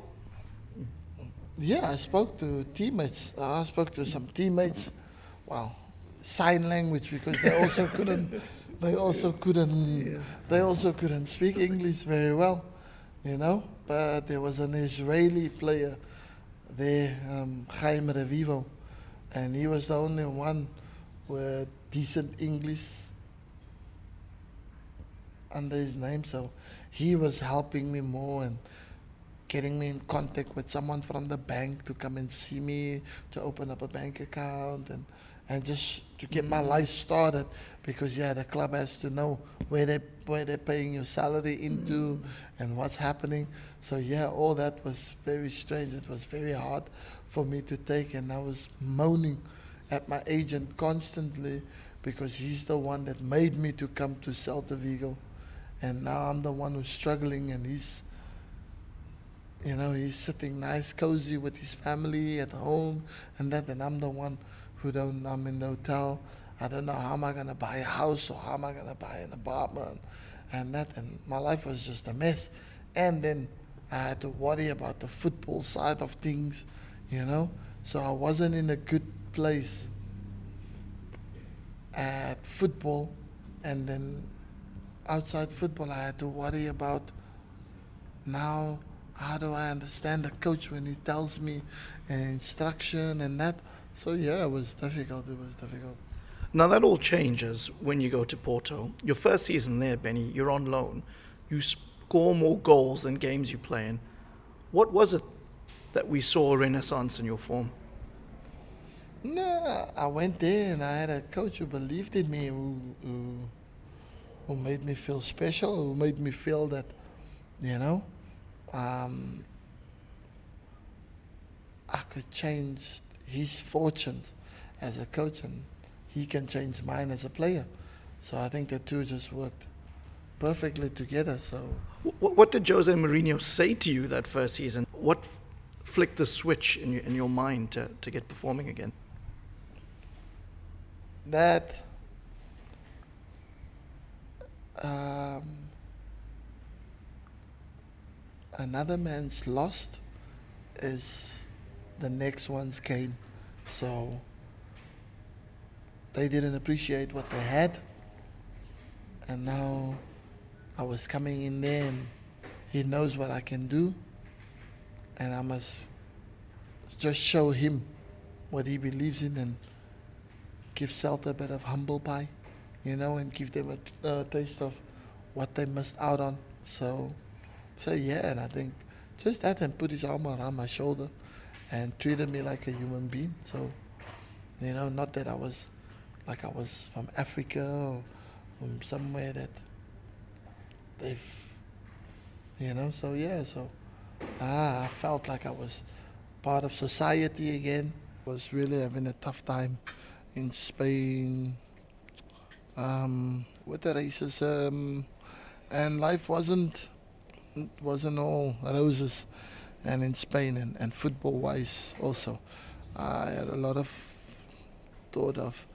Yeah, 1.58 1.92
I 1.92 1.96
spoke 1.98 2.40
to 2.40 2.64
teammates. 2.74 3.34
I 3.38 3.64
spoke 3.64 3.92
to 3.92 4.06
some 4.06 4.28
teammates. 4.28 4.92
Wow, 5.46 5.76
sign 6.22 6.68
language 6.68 7.12
because 7.12 7.40
they 7.42 7.56
also 7.62 7.88
couldn't. 7.88 8.42
They 8.84 8.96
also 8.96 9.32
couldn't. 9.32 10.20
They 10.50 10.60
also 10.60 10.92
couldn't 10.92 11.28
speak 11.28 11.58
English 11.58 12.04
very 12.04 12.34
well, 12.34 12.66
you 13.24 13.38
know. 13.38 13.64
But 13.88 14.28
there 14.28 14.42
was 14.42 14.60
an 14.60 14.74
Israeli 14.74 15.48
player 15.48 15.96
there, 16.76 17.18
um, 17.30 17.66
Haim 17.70 18.08
Revivo, 18.08 18.66
and 19.34 19.56
he 19.56 19.68
was 19.68 19.88
the 19.88 19.98
only 19.98 20.26
one 20.26 20.68
with 21.30 21.70
decent 21.92 22.42
English 22.42 23.04
under 25.54 25.78
his 25.78 25.96
name. 25.96 26.26
So 26.26 26.52
he 26.92 27.16
was 27.16 27.40
helping 27.40 27.90
me 27.90 28.02
more 28.02 28.44
and 28.44 28.58
getting 29.48 29.80
me 29.80 29.88
in 29.88 30.02
contact 30.10 30.58
with 30.58 30.70
someone 30.70 31.02
from 31.02 31.30
the 31.30 31.38
bank 31.38 31.86
to 31.86 31.94
come 31.94 32.18
and 32.18 32.30
see 32.30 32.60
me 32.60 33.02
to 33.32 33.42
open 33.42 33.72
up 33.72 33.82
a 33.82 33.88
bank 33.88 34.20
account 34.20 34.90
and 34.90 35.06
and 35.50 35.64
just 35.64 36.18
to 36.20 36.28
get 36.28 36.46
my 36.46 36.60
life 36.60 36.88
started 36.88 37.46
because 37.84 38.18
yeah 38.18 38.34
the 38.34 38.44
club 38.44 38.74
has 38.74 38.98
to 39.00 39.10
know 39.10 39.40
where 39.70 39.86
they 39.86 40.00
where 40.26 40.46
they're 40.46 40.58
paying 40.58 40.94
your 40.94 41.04
salary 41.04 41.62
into 41.62 42.22
and 42.60 42.76
what's 42.78 42.96
happening. 42.96 43.46
So 43.82 43.98
yeah 43.98 44.28
all 44.28 44.56
that 44.56 44.84
was 44.86 45.18
very 45.26 45.50
strange. 45.50 45.94
It 45.94 46.08
was 46.08 46.24
very 46.24 46.54
hard 46.54 46.84
for 47.26 47.46
me 47.46 47.62
to 47.64 47.78
take 47.78 48.14
and 48.14 48.32
I 48.32 48.40
was 48.40 48.70
moaning 48.80 49.42
at 49.92 50.08
my 50.08 50.24
agent 50.28 50.76
constantly 50.78 51.62
because 52.04 52.36
he's 52.36 52.64
the 52.64 52.78
one 52.78 53.06
that 53.06 53.20
made 53.22 53.58
me 53.58 53.72
to 53.74 53.88
come 53.90 54.16
to 54.22 54.32
Celta 54.32 54.78
Vigo. 54.78 55.18
And 55.82 56.04
now 56.04 56.30
I'm 56.30 56.42
the 56.42 56.52
one 56.52 56.74
who's 56.74 56.90
struggling 56.90 57.52
and 57.52 57.66
he's 57.66 58.04
you 59.66 59.76
know, 59.78 59.94
he's 59.94 60.16
sitting 60.18 60.60
nice, 60.60 60.92
cozy 60.92 61.38
with 61.38 61.58
his 61.58 61.74
family 61.74 62.42
at 62.42 62.52
home 62.52 63.02
and 63.38 63.52
that, 63.54 63.70
and 63.70 63.82
I'm 63.82 64.00
the 64.00 64.10
one 64.10 64.38
who 64.84 64.92
don't, 64.92 65.26
I'm 65.26 65.48
in 65.48 65.60
the 65.60 65.68
hotel. 65.68 66.20
I 66.62 66.68
don't 66.68 66.86
know 66.86 66.94
how 66.94 67.14
am 67.14 67.24
I 67.24 67.34
going 67.34 67.48
to 67.48 67.56
buy 67.56 67.78
a 67.78 67.84
house 67.84 68.30
or 68.30 68.38
how 68.38 68.54
am 68.54 68.66
I 68.66 68.74
going 68.74 68.88
to 68.88 68.96
buy 68.96 69.18
an 69.18 69.34
apartment 69.34 70.00
and 70.52 70.76
that, 70.76 70.96
and 70.98 71.20
my 71.26 71.38
life 71.38 71.66
was 71.66 71.88
just 71.88 72.08
a 72.08 72.14
mess. 72.14 72.52
And 72.96 73.24
then 73.24 73.48
I 73.92 73.96
had 73.96 74.22
to 74.22 74.30
worry 74.30 74.70
about 74.70 75.00
the 75.00 75.08
football 75.08 75.64
side 75.64 76.02
of 76.02 76.12
things, 76.12 76.66
you 77.10 77.26
know, 77.26 77.50
so 77.82 78.00
I 78.00 78.12
wasn't 78.12 78.54
in 78.54 78.70
a 78.70 78.76
good 78.76 79.04
place 79.32 79.88
at 81.96 82.46
football, 82.46 83.12
and 83.64 83.88
then 83.88 84.22
outside 85.08 85.52
football, 85.52 85.92
I 85.92 86.06
had 86.06 86.20
to 86.20 86.28
worry 86.28 86.68
about 86.68 87.02
now 88.26 88.80
how 89.16 89.38
do 89.38 89.54
I 89.54 89.70
understand 89.70 90.24
the 90.24 90.32
coach 90.32 90.72
when 90.72 90.86
he 90.86 90.96
tells 90.96 91.40
me 91.40 91.62
an 92.10 92.22
instruction 92.22 93.22
and 93.22 93.40
that. 93.40 93.56
So 93.94 94.14
yeah, 94.14 94.44
it 94.44 94.52
was 94.52 94.74
difficult. 94.74 95.28
It 95.30 95.38
was 95.38 95.56
difficult. 95.56 95.96
Now, 96.56 96.68
that 96.68 96.84
all 96.84 96.98
changes 96.98 97.72
when 97.80 98.00
you 98.00 98.10
go 98.10 98.24
to 98.24 98.38
Porto. 98.38 98.92
Your 99.04 99.16
first 99.16 99.48
season 99.48 99.80
there, 99.80 99.98
Benny, 99.98 100.32
you're 100.36 100.52
on 100.52 100.66
loan. 100.66 101.02
You 101.50 101.62
score 101.62 102.36
more 102.36 102.60
goals 102.60 103.04
than 103.04 103.16
games 103.16 103.52
you 103.52 103.58
play 103.58 103.88
in. 103.88 104.00
What 104.72 104.94
was 104.94 105.16
it 105.16 105.24
that 105.94 106.08
we 106.08 106.22
saw 106.22 106.54
a 106.54 106.58
renaissance 106.58 107.20
in 107.20 107.26
your 107.26 107.40
form? 107.40 107.72
No, 109.24 109.90
I 109.96 110.06
went 110.08 110.38
there 110.40 110.74
and 110.74 110.84
I 110.84 110.98
had 110.98 111.10
a 111.10 111.22
coach 111.22 111.58
who 111.60 111.66
believed 111.66 112.16
in 112.16 112.30
me, 112.30 112.48
who, 112.48 112.78
who, 113.04 113.38
who 114.48 114.56
made 114.56 114.84
me 114.84 114.94
feel 114.94 115.22
special, 115.22 115.76
who 115.76 115.96
made 115.96 116.20
me 116.20 116.30
feel 116.30 116.68
that, 116.68 116.86
you 117.62 117.80
know, 117.80 118.04
um, 118.74 119.44
I 121.90 122.00
could 122.10 122.30
change 122.30 123.02
his 123.26 123.60
fortunes 123.60 124.34
as 124.82 125.00
a 125.02 125.06
coach 125.08 125.44
and 125.44 125.64
he 126.08 126.26
can 126.26 126.46
change 126.48 126.84
mine 126.84 127.12
as 127.12 127.26
a 127.26 127.30
player. 127.30 127.66
So 128.20 128.38
I 128.38 128.50
think 128.50 128.70
the 128.70 128.80
two 128.80 129.04
just 129.04 129.32
worked 129.34 129.68
perfectly 130.40 130.90
together. 130.90 131.38
So 131.38 131.58
Wh- 132.04 132.22
What 132.38 132.52
did 132.52 132.68
Jose 132.68 132.92
Mourinho 132.94 133.42
say 133.42 133.74
to 133.74 133.92
you 133.92 134.08
that 134.08 134.28
first 134.28 134.56
season? 134.56 134.86
What 134.92 135.20
f- 135.20 135.42
flicked 135.84 136.18
the 136.18 136.26
switch 136.26 136.78
in 136.78 136.92
your, 136.94 137.02
in 137.04 137.16
your 137.16 137.30
mind 137.30 137.72
to, 137.72 137.90
to 138.02 138.12
get 138.12 138.28
performing 138.28 138.70
again? 138.70 138.92
that 141.26 141.82
um, 144.84 145.44
another 148.58 148.98
man's 148.98 149.48
lost 149.48 150.00
is 150.82 151.46
the 152.00 152.10
next 152.10 152.50
one's 152.50 152.80
came. 152.80 153.16
So 153.66 154.20
they 156.14 156.28
didn't 156.28 156.56
appreciate 156.56 157.14
what 157.14 157.30
they 157.30 157.40
had, 157.40 157.78
and 159.28 159.46
now 159.46 159.96
I 160.78 160.84
was 160.84 161.08
coming 161.08 161.44
in 161.44 161.62
there, 161.62 161.86
and 161.86 162.08
he 162.72 162.84
knows 162.84 163.18
what 163.18 163.32
I 163.32 163.42
can 163.42 163.68
do, 163.68 163.94
and 165.18 165.34
I 165.34 165.42
must 165.42 165.88
just 167.00 167.20
show 167.20 167.52
him 167.52 167.84
what 168.50 168.68
he 168.68 168.78
believes 168.78 169.24
in 169.24 169.38
and 169.38 169.56
give 170.76 170.90
Celta 170.90 171.28
a 171.28 171.34
bit 171.34 171.52
of 171.52 171.64
humble 171.64 172.00
pie, 172.00 172.30
you 172.84 172.96
know, 172.96 173.18
and 173.18 173.34
give 173.34 173.52
them 173.52 173.72
a 173.72 173.78
t- 173.78 173.94
a 174.04 174.24
taste 174.26 174.62
of 174.62 174.74
what 175.34 175.56
they 175.56 175.66
missed 175.66 175.96
out 176.00 176.20
on. 176.20 176.38
So, 176.64 177.14
so 177.78 177.92
yeah, 177.94 178.28
and 178.28 178.40
I 178.40 178.48
think 178.48 178.74
just 179.18 179.42
that 179.42 179.62
and 179.62 179.76
put 179.78 179.90
his 179.90 180.04
arm 180.04 180.28
around 180.28 180.56
my 180.56 180.66
shoulder 180.66 181.10
and 181.72 181.98
treated 182.00 182.30
me 182.30 182.42
like 182.42 182.68
a 182.68 182.72
human 182.72 183.08
being. 183.08 183.34
So, 183.44 183.72
you 184.62 184.74
know, 184.74 184.90
not 184.90 185.14
that 185.14 185.28
I 185.28 185.34
was 185.36 185.70
like 186.28 186.46
I 186.46 186.50
was 186.50 186.90
from 186.94 187.10
Africa 187.18 187.66
or 187.66 188.04
from 188.60 188.82
somewhere 188.82 189.34
that 189.34 189.50
they've, 191.00 191.54
you 192.60 192.74
know, 192.74 192.92
so 192.92 193.14
yeah, 193.14 193.44
so 193.44 193.70
ah, 194.40 194.84
I 194.84 194.88
felt 194.88 195.28
like 195.28 195.46
I 195.46 195.52
was 195.52 195.84
part 196.42 196.64
of 196.64 196.74
society 196.74 197.56
again. 197.56 197.94
Was 198.26 198.54
really 198.54 198.80
having 198.80 199.08
a 199.08 199.14
tough 199.14 199.44
time 199.44 199.78
in 200.36 200.50
Spain 200.52 201.58
um, 202.78 203.46
with 203.66 203.82
the 203.82 203.94
racism, 203.94 205.04
and 205.70 206.00
life 206.00 206.30
wasn't 206.30 206.88
wasn't 207.82 208.20
all 208.20 208.56
roses. 208.64 209.28
And 209.86 210.04
in 210.04 210.14
Spain 210.14 210.58
and, 210.58 210.76
and 210.80 210.94
football 210.94 211.40
wise 211.40 211.94
also, 212.02 212.40
I 212.96 213.30
had 213.32 213.48
a 213.50 213.56
lot 213.56 213.78
of 213.78 213.88
thought 215.12 215.38
of 215.38 215.68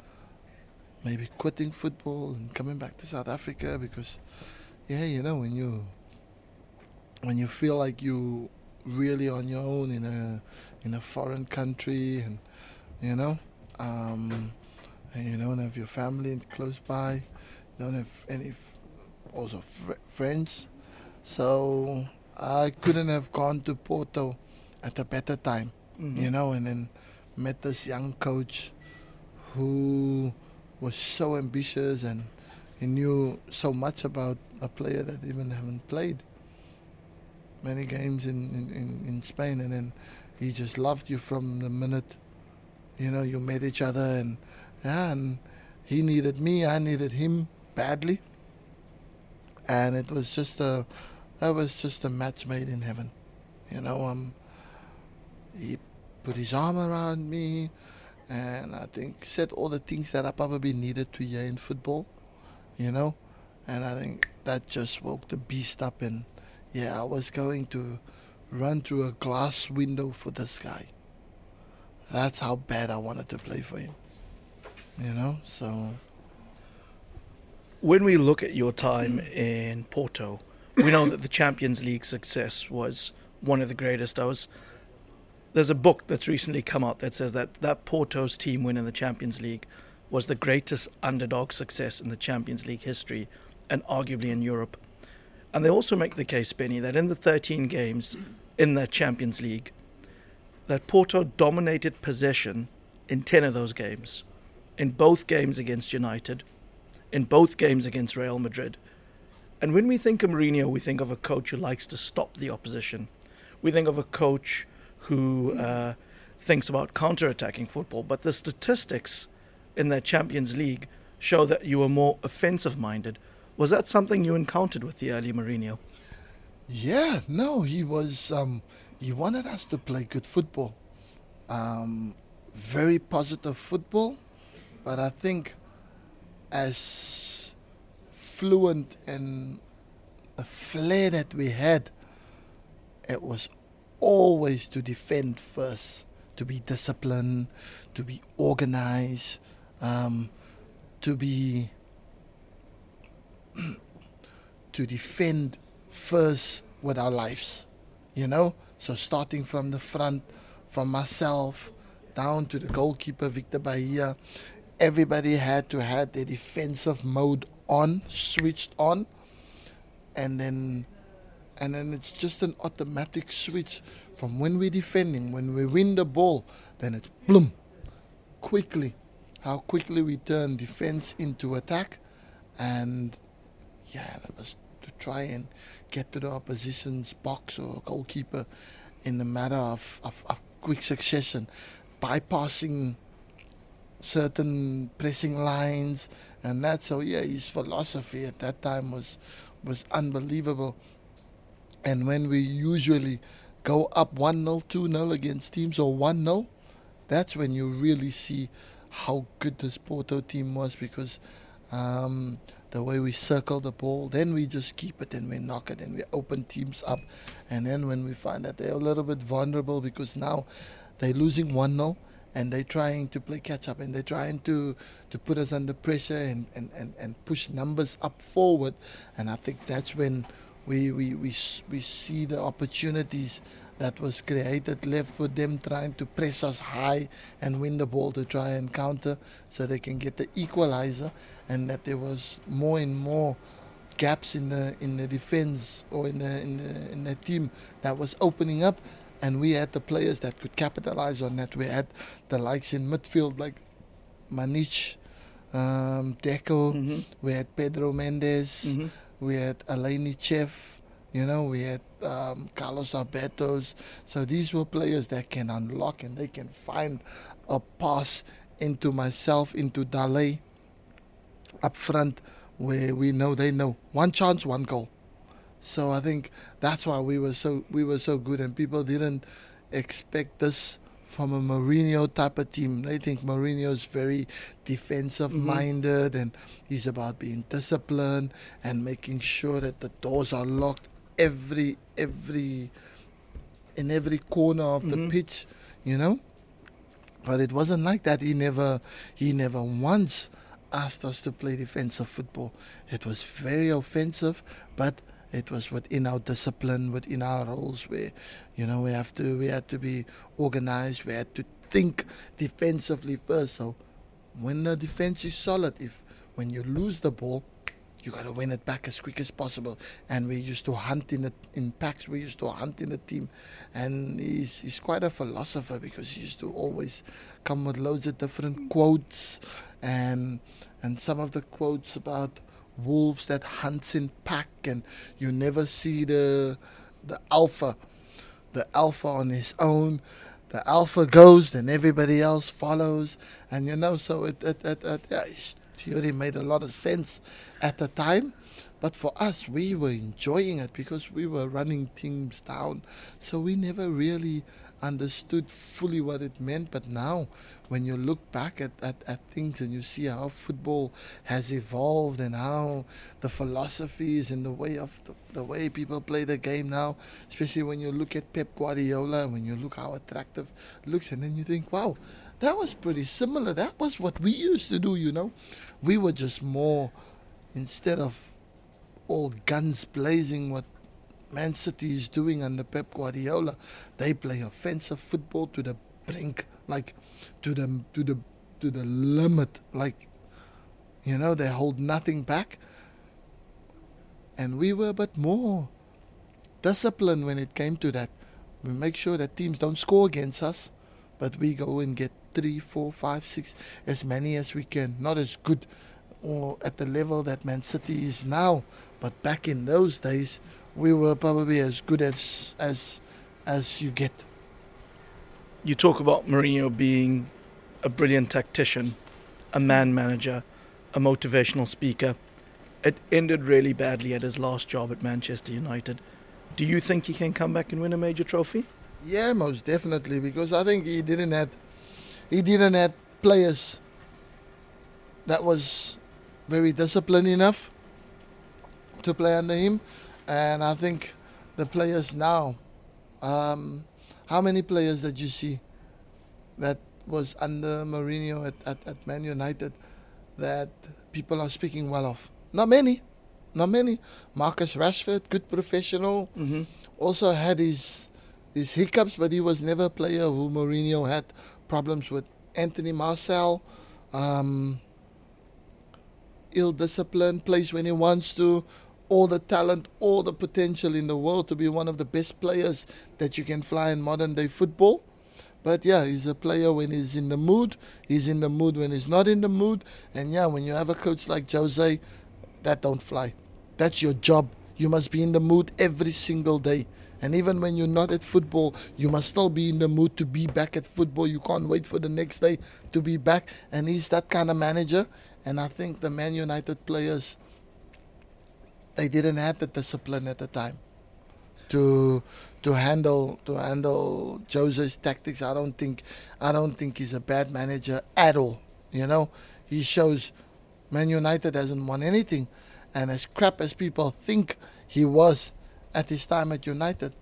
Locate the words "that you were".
121.47-121.89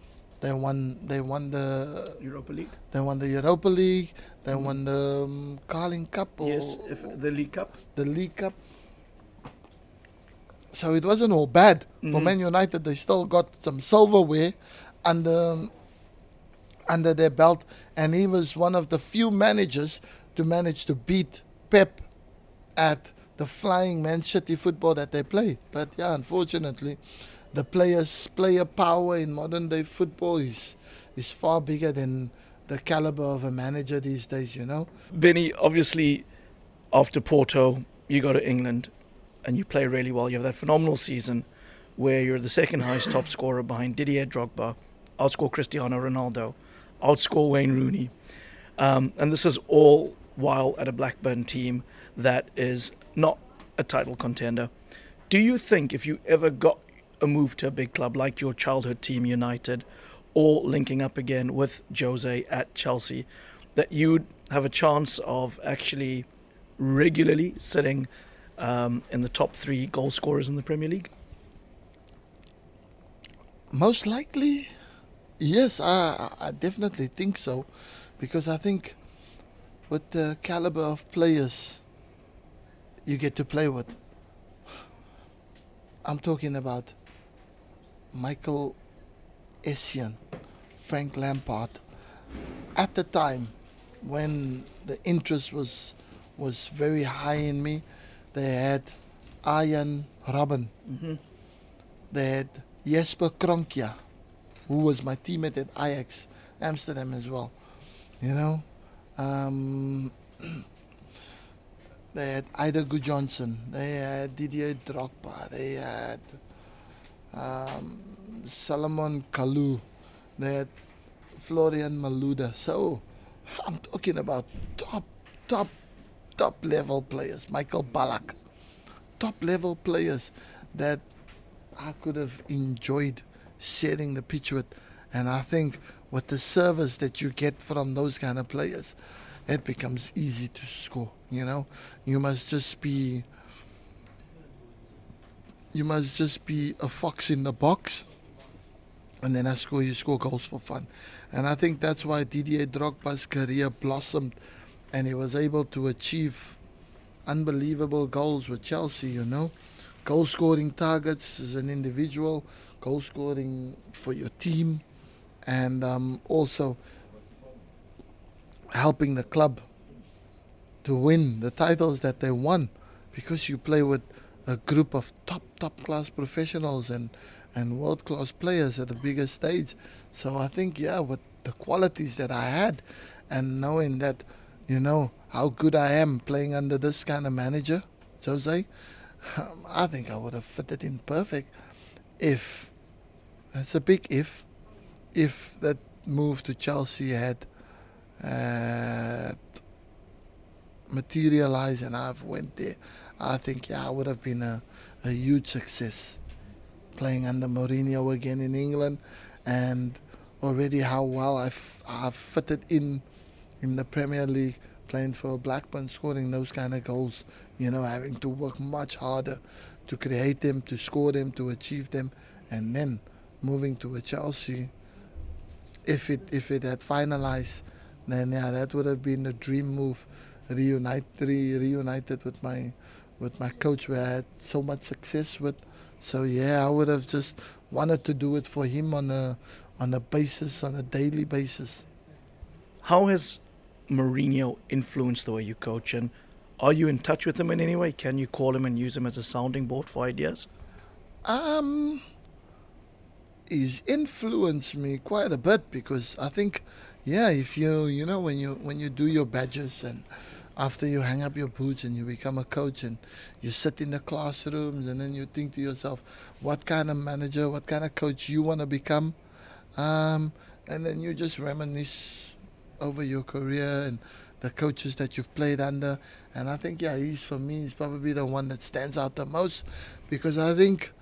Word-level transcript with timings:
they 0.40 0.52
won 0.54 0.96
they 1.06 1.20
won 1.20 1.50
the 1.50 2.16
Europa 2.22 2.52
League. 2.52 2.72
they 2.92 3.00
won 3.00 3.18
the 3.18 3.28
Europa 3.28 3.68
League, 3.68 4.14
they 4.44 4.54
won 4.54 4.84
the 4.86 5.24
um, 5.24 5.58
Carling 5.66 6.06
Cup 6.06 6.40
or 6.40 6.48
Yes, 6.48 6.76
the 7.20 7.30
League 7.30 7.52
Cup. 7.52 7.76
the 7.96 8.04
League 8.06 8.36
Cup. 8.36 8.54
So 10.76 10.92
it 10.92 11.06
wasn't 11.06 11.32
all 11.32 11.46
bad 11.46 11.86
for 12.02 12.20
Mhm. 12.20 12.22
Man 12.22 12.38
United. 12.40 12.84
They 12.84 12.96
still 12.96 13.24
got 13.24 13.46
some 13.64 13.80
silverware 13.80 14.52
under 15.06 15.70
under 16.86 17.14
their 17.14 17.30
belt, 17.30 17.64
and 17.96 18.14
he 18.14 18.26
was 18.26 18.54
one 18.56 18.74
of 18.74 18.90
the 18.90 18.98
few 18.98 19.30
managers 19.30 20.00
to 20.36 20.44
manage 20.44 20.84
to 20.84 20.94
beat 20.94 21.40
Pep 21.70 22.02
at 22.76 23.10
the 23.38 23.46
flying 23.46 24.02
Man 24.02 24.20
City 24.22 24.54
football 24.54 24.94
that 24.94 25.12
they 25.12 25.22
played. 25.22 25.58
But 25.72 25.88
yeah, 25.96 26.14
unfortunately, 26.14 26.98
the 27.54 27.64
players' 27.64 28.26
player 28.26 28.66
power 28.66 29.16
in 29.16 29.32
modern 29.32 29.68
day 29.68 29.82
football 29.82 30.36
is 30.36 30.76
is 31.16 31.32
far 31.32 31.62
bigger 31.62 31.90
than 31.90 32.30
the 32.68 32.78
caliber 32.78 33.24
of 33.24 33.44
a 33.44 33.50
manager 33.50 33.98
these 33.98 34.26
days. 34.26 34.54
You 34.54 34.66
know. 34.66 34.86
Benny, 35.10 35.54
obviously, 35.54 36.26
after 36.92 37.18
Porto, 37.22 37.82
you 38.08 38.20
go 38.20 38.34
to 38.34 38.46
England 38.46 38.90
and 39.46 39.56
you 39.56 39.64
play 39.64 39.86
really 39.86 40.12
well. 40.12 40.28
You 40.28 40.36
have 40.36 40.42
that 40.42 40.54
phenomenal 40.54 40.96
season 40.96 41.44
where 41.96 42.20
you're 42.20 42.38
the 42.38 42.48
second 42.50 42.80
highest 42.80 43.10
top 43.10 43.28
scorer 43.28 43.62
behind 43.62 43.96
Didier 43.96 44.26
Drogba, 44.26 44.76
outscore 45.18 45.50
Cristiano 45.50 45.98
Ronaldo, 45.98 46.52
outscore 47.02 47.50
Wayne 47.50 47.72
Rooney. 47.72 48.10
Um, 48.78 49.12
and 49.16 49.32
this 49.32 49.46
is 49.46 49.58
all 49.68 50.14
while 50.34 50.74
at 50.78 50.88
a 50.88 50.92
Blackburn 50.92 51.44
team 51.44 51.82
that 52.16 52.50
is 52.56 52.92
not 53.14 53.38
a 53.78 53.84
title 53.84 54.16
contender. 54.16 54.68
Do 55.30 55.38
you 55.38 55.56
think 55.56 55.94
if 55.94 56.04
you 56.04 56.18
ever 56.26 56.50
got 56.50 56.78
a 57.22 57.26
move 57.26 57.56
to 57.56 57.68
a 57.68 57.70
big 57.70 57.94
club 57.94 58.16
like 58.16 58.40
your 58.40 58.52
childhood 58.52 59.00
team 59.00 59.24
United 59.24 59.84
or 60.34 60.62
linking 60.62 61.00
up 61.00 61.16
again 61.16 61.54
with 61.54 61.82
Jose 61.98 62.44
at 62.50 62.74
Chelsea, 62.74 63.26
that 63.74 63.90
you'd 63.90 64.26
have 64.50 64.64
a 64.64 64.68
chance 64.68 65.18
of 65.20 65.58
actually 65.64 66.26
regularly 66.78 67.54
sitting 67.56 68.06
um, 68.58 69.02
in 69.10 69.22
the 69.22 69.28
top 69.28 69.54
three 69.54 69.86
goal 69.86 70.10
scorers 70.10 70.48
in 70.48 70.56
the 70.56 70.62
Premier 70.62 70.88
League? 70.88 71.10
Most 73.72 74.06
likely, 74.06 74.68
yes, 75.38 75.80
I, 75.80 76.30
I 76.40 76.48
I 76.48 76.50
definitely 76.52 77.08
think 77.08 77.36
so, 77.36 77.66
because 78.18 78.48
I 78.48 78.56
think 78.56 78.94
with 79.90 80.10
the 80.10 80.36
caliber 80.42 80.80
of 80.80 81.10
players 81.10 81.80
you 83.04 83.16
get 83.16 83.36
to 83.36 83.44
play 83.44 83.68
with, 83.68 83.94
I'm 86.04 86.18
talking 86.18 86.56
about 86.56 86.92
Michael 88.12 88.74
Essien, 89.64 90.14
Frank 90.72 91.16
Lampard. 91.16 91.70
At 92.76 92.94
the 92.94 93.04
time, 93.04 93.48
when 94.02 94.64
the 94.86 94.98
interest 95.04 95.52
was 95.52 95.94
was 96.38 96.68
very 96.68 97.02
high 97.02 97.34
in 97.50 97.62
me, 97.62 97.82
they 98.36 98.52
had 98.52 98.82
Arjen 99.44 100.04
Robben. 100.28 100.68
They 102.12 102.26
had 102.36 102.48
Jesper 102.84 103.30
Grønkjær, 103.30 103.94
who 104.68 104.76
was 104.84 105.02
my 105.02 105.16
teammate 105.16 105.56
at 105.56 105.68
Ajax 105.80 106.28
Amsterdam 106.60 107.14
as 107.14 107.30
well. 107.30 107.50
You 108.20 108.34
know, 108.34 108.62
um, 109.16 110.12
they 112.14 112.32
had 112.32 112.52
Eidur 112.52 112.84
Gudjohnsen. 112.84 113.56
They 113.70 113.92
had 114.04 114.36
Didier 114.36 114.74
Drogba. 114.84 115.48
They 115.48 115.80
had 115.80 116.20
um, 117.32 118.00
Salomon 118.44 119.24
Kalou. 119.32 119.80
They 120.38 120.54
had 120.56 120.68
Florent 121.40 121.98
Malouda. 121.98 122.54
So 122.54 123.00
I'm 123.66 123.78
talking 123.78 124.18
about 124.18 124.44
top, 124.76 125.04
top, 125.48 125.68
top 126.36 126.56
level 126.64 127.02
players. 127.02 127.48
Michael 127.50 127.84
Ballack. 127.84 128.34
Top 129.18 129.34
level 129.42 129.76
players 129.76 130.32
that 130.74 131.00
I 131.78 131.92
could 131.92 132.16
have 132.16 132.42
enjoyed 132.48 133.22
sharing 133.58 134.14
the 134.14 134.22
pitch 134.22 134.52
with. 134.52 134.66
And 135.12 135.28
I 135.28 135.40
think 135.40 135.78
with 136.10 136.26
the 136.26 136.38
service 136.38 136.96
that 136.98 137.20
you 137.20 137.30
get 137.30 137.60
from 137.60 137.94
those 137.94 138.18
kind 138.18 138.38
of 138.38 138.48
players, 138.48 138.96
it 139.48 139.64
becomes 139.64 140.12
easy 140.14 140.48
to 140.48 140.66
score. 140.66 141.10
You 141.30 141.44
know, 141.44 141.66
you 142.04 142.20
must 142.20 142.50
just 142.50 142.80
be 142.80 143.24
you 145.72 145.84
must 145.84 146.16
just 146.16 146.46
be 146.46 146.74
a 146.80 146.88
fox 146.88 147.30
in 147.30 147.42
the 147.42 147.52
box, 147.52 148.04
and 149.22 149.36
then 149.36 149.46
I 149.46 149.54
score 149.54 149.82
you 149.82 149.92
score 149.92 150.18
goals 150.18 150.46
for 150.46 150.58
fun. 150.58 150.86
And 151.32 151.46
I 151.46 151.54
think 151.54 151.80
that's 151.80 152.06
why 152.06 152.24
Didier 152.24 152.66
Drogba's 152.66 153.26
career 153.26 153.68
blossomed, 153.68 154.34
and 154.96 155.06
he 155.06 155.12
was 155.12 155.34
able 155.34 155.62
to 155.62 155.88
achieve 155.88 156.56
unbelievable 157.26 158.06
goals 158.06 158.48
with 158.48 158.62
Chelsea. 158.62 159.08
You 159.08 159.26
know, 159.26 159.50
goal 160.06 160.24
scoring 160.24 160.70
targets 160.70 161.38
as 161.38 161.54
an 161.54 161.68
individual, 161.68 162.42
goal 162.80 163.02
scoring 163.02 163.76
for 163.92 164.14
your 164.14 164.30
team, 164.38 164.80
and 165.46 165.84
um, 165.84 166.18
also 166.28 166.78
helping 168.72 169.14
the 169.16 169.22
club 169.22 169.60
to 170.84 170.94
win 170.96 171.40
the 171.40 171.50
titles 171.50 172.00
that 172.00 172.20
they 172.20 172.30
won 172.30 172.70
because 173.12 173.50
you 173.50 173.58
play 173.58 173.82
with 173.82 174.00
a 174.46 174.56
group 174.56 174.94
of 174.94 175.12
top 175.26 175.42
top 175.60 175.78
class 175.84 176.08
professionals 176.08 176.88
and 176.88 177.10
and 177.54 177.78
world 177.78 178.02
class 178.06 178.32
players 178.32 178.78
at 178.78 178.88
the 178.88 178.94
biggest 178.94 179.34
stage 179.34 179.74
so 180.12 180.36
i 180.36 180.46
think 180.46 180.78
yeah 180.78 181.00
with 181.00 181.20
the 181.44 181.52
qualities 181.52 182.16
that 182.16 182.30
i 182.30 182.44
had 182.44 182.82
and 183.30 183.60
knowing 183.60 183.98
that 183.98 184.22
you 184.66 184.80
know 184.80 185.10
how 185.28 185.48
good 185.48 185.74
i 185.74 185.92
am 185.92 186.20
playing 186.20 186.54
under 186.54 186.78
this 186.78 187.04
kind 187.04 187.26
of 187.26 187.32
manager 187.32 187.82
jose. 188.24 188.66
Um, 189.36 189.64
i 189.68 189.86
think 189.86 190.10
i 190.10 190.16
would 190.16 190.34
have 190.34 190.44
fitted 190.44 190.84
in 190.84 190.98
perfect 191.00 191.52
if 192.18 192.70
that's 193.52 193.74
a 193.74 193.80
big 193.80 194.06
if 194.10 194.44
if 195.14 195.58
that 195.60 195.78
move 196.06 196.42
to 196.42 196.54
chelsea 196.54 197.10
had 197.10 197.38
uh, 198.22 199.32
materialized 200.90 201.82
and 201.82 201.96
I've 201.96 202.22
went 202.22 202.56
there, 202.56 202.76
I 203.20 203.36
think 203.36 203.68
yeah, 203.68 203.86
I 203.86 203.90
would 203.90 204.06
have 204.06 204.22
been 204.22 204.42
a, 204.42 204.62
a 205.04 205.10
huge 205.10 205.46
success 205.46 206.18
playing 206.96 207.26
under 207.26 207.46
Mourinho 207.46 208.14
again 208.14 208.40
in 208.40 208.54
England 208.54 208.98
and 209.44 209.98
already 210.42 210.80
how 210.80 211.02
well 211.02 211.36
I've, 211.36 211.82
I've 211.88 212.14
fitted 212.14 212.64
in 212.68 213.02
in 213.62 213.76
the 213.76 213.84
Premier 213.84 214.26
League 214.26 214.58
playing 214.88 215.12
for 215.12 215.38
Blackburn 215.38 215.88
scoring 215.88 216.30
those 216.30 216.52
kind 216.52 216.74
of 216.74 216.84
goals 216.84 217.24
you 217.58 217.70
know 217.70 217.82
having 217.82 218.16
to 218.16 218.28
work 218.28 218.58
much 218.60 218.96
harder 218.96 219.38
to 219.86 219.96
create 219.96 220.40
them 220.40 220.62
to 220.62 220.76
score 220.76 221.12
them 221.12 221.30
to 221.32 221.50
achieve 221.50 221.90
them 221.90 222.10
and 222.50 222.74
then 222.74 223.00
moving 223.42 223.76
to 223.76 223.96
a 223.96 224.00
Chelsea 224.00 224.68
if 225.84 226.10
it 226.10 226.20
if 226.32 226.50
it 226.50 226.62
had 226.62 226.80
finalized 226.80 227.62
then 228.08 228.32
yeah, 228.32 228.50
that 228.50 228.72
would 228.74 228.86
have 228.86 229.02
been 229.02 229.26
a 229.26 229.32
dream 229.32 229.68
move. 229.68 230.06
Reunite, 230.48 231.04
re, 231.18 231.58
reunited 231.58 232.24
with 232.24 232.40
my, 232.42 232.72
with 233.18 233.38
my 233.40 233.48
coach, 233.48 233.88
where 233.88 234.04
I 234.04 234.08
had 234.08 234.24
so 234.36 234.62
much 234.62 234.82
success 234.82 235.40
with. 235.40 235.56
So 235.98 236.22
yeah, 236.22 236.64
I 236.64 236.68
would 236.68 236.88
have 236.88 237.06
just 237.06 237.40
wanted 237.70 238.04
to 238.04 238.14
do 238.14 238.36
it 238.36 238.46
for 238.46 238.64
him 238.64 238.94
on 238.94 239.10
a, 239.10 239.36
on 239.80 239.94
a 239.94 240.00
basis, 240.00 240.62
on 240.62 240.76
a 240.76 240.82
daily 240.82 241.24
basis. 241.24 241.86
How 242.82 243.06
has 243.06 243.40
Mourinho 243.90 244.58
influenced 244.68 245.26
the 245.26 245.32
way 245.32 245.42
you 245.42 245.54
coach, 245.54 245.94
and 245.94 246.10
are 246.58 246.72
you 246.72 246.88
in 246.88 246.98
touch 246.98 247.26
with 247.26 247.38
him 247.38 247.50
in 247.50 247.60
any 247.60 247.76
way? 247.76 247.92
Can 247.92 248.18
you 248.18 248.26
call 248.26 248.56
him 248.56 248.64
and 248.64 248.78
use 248.78 248.96
him 248.96 249.06
as 249.06 249.16
a 249.16 249.22
sounding 249.22 249.66
board 249.66 249.88
for 249.88 250.04
ideas? 250.04 250.46
Um, 251.24 252.02
he's 253.48 253.82
influenced 253.86 254.76
me 254.76 254.98
quite 254.98 255.32
a 255.32 255.38
bit 255.38 255.70
because 255.70 256.16
I 256.18 256.28
think 256.28 256.62
yeah, 257.04 257.30
if 257.30 257.56
you 257.56 257.86
you 257.86 258.06
know 258.06 258.20
when 258.20 258.38
you 258.38 258.54
when 258.54 258.80
you 258.80 258.90
do 258.90 259.06
your 259.06 259.26
badges 259.26 259.84
and 259.84 260.02
after 260.56 260.86
you 260.86 261.02
hang 261.02 261.22
up 261.22 261.36
your 261.36 261.48
boots 261.48 261.84
and 261.84 261.94
you 261.94 262.04
become 262.04 262.38
a 262.38 262.44
coach 262.44 262.82
and 262.82 262.96
you 263.42 263.50
sit 263.50 263.80
in 263.80 263.90
the 263.90 263.98
classrooms 263.98 264.88
and 264.88 265.00
then 265.00 265.12
you 265.14 265.26
think 265.26 265.52
to 265.52 265.60
yourself, 265.60 266.02
what 266.40 266.64
kind 266.64 266.90
of 266.90 266.96
manager, 266.96 267.50
what 267.50 267.66
kind 267.66 267.84
of 267.84 267.94
coach 267.94 268.28
you 268.30 268.42
want 268.42 268.60
to 268.60 268.66
become, 268.66 269.14
um, 269.76 270.32
and 270.66 270.86
then 270.86 271.00
you 271.00 271.12
just 271.12 271.38
reminisce 271.38 272.25
over 272.80 273.02
your 273.02 273.22
career 273.22 273.84
and 273.86 273.98
the 274.40 274.50
coaches 274.50 274.96
that 274.96 275.16
you've 275.16 275.34
played 275.34 275.60
under. 275.60 275.98
And 276.34 276.48
I 276.48 276.56
think 276.56 276.82
yeah, 276.82 276.96
he's 276.96 277.22
for 277.22 277.38
me 277.38 277.62
he's 277.62 277.74
probably 277.74 278.12
the 278.12 278.24
one 278.24 278.48
that 278.48 278.62
stands 278.62 278.98
out 278.98 279.16
the 279.16 279.26
most 279.26 279.64
because 280.10 280.38
I 280.38 280.54
think 280.54 280.92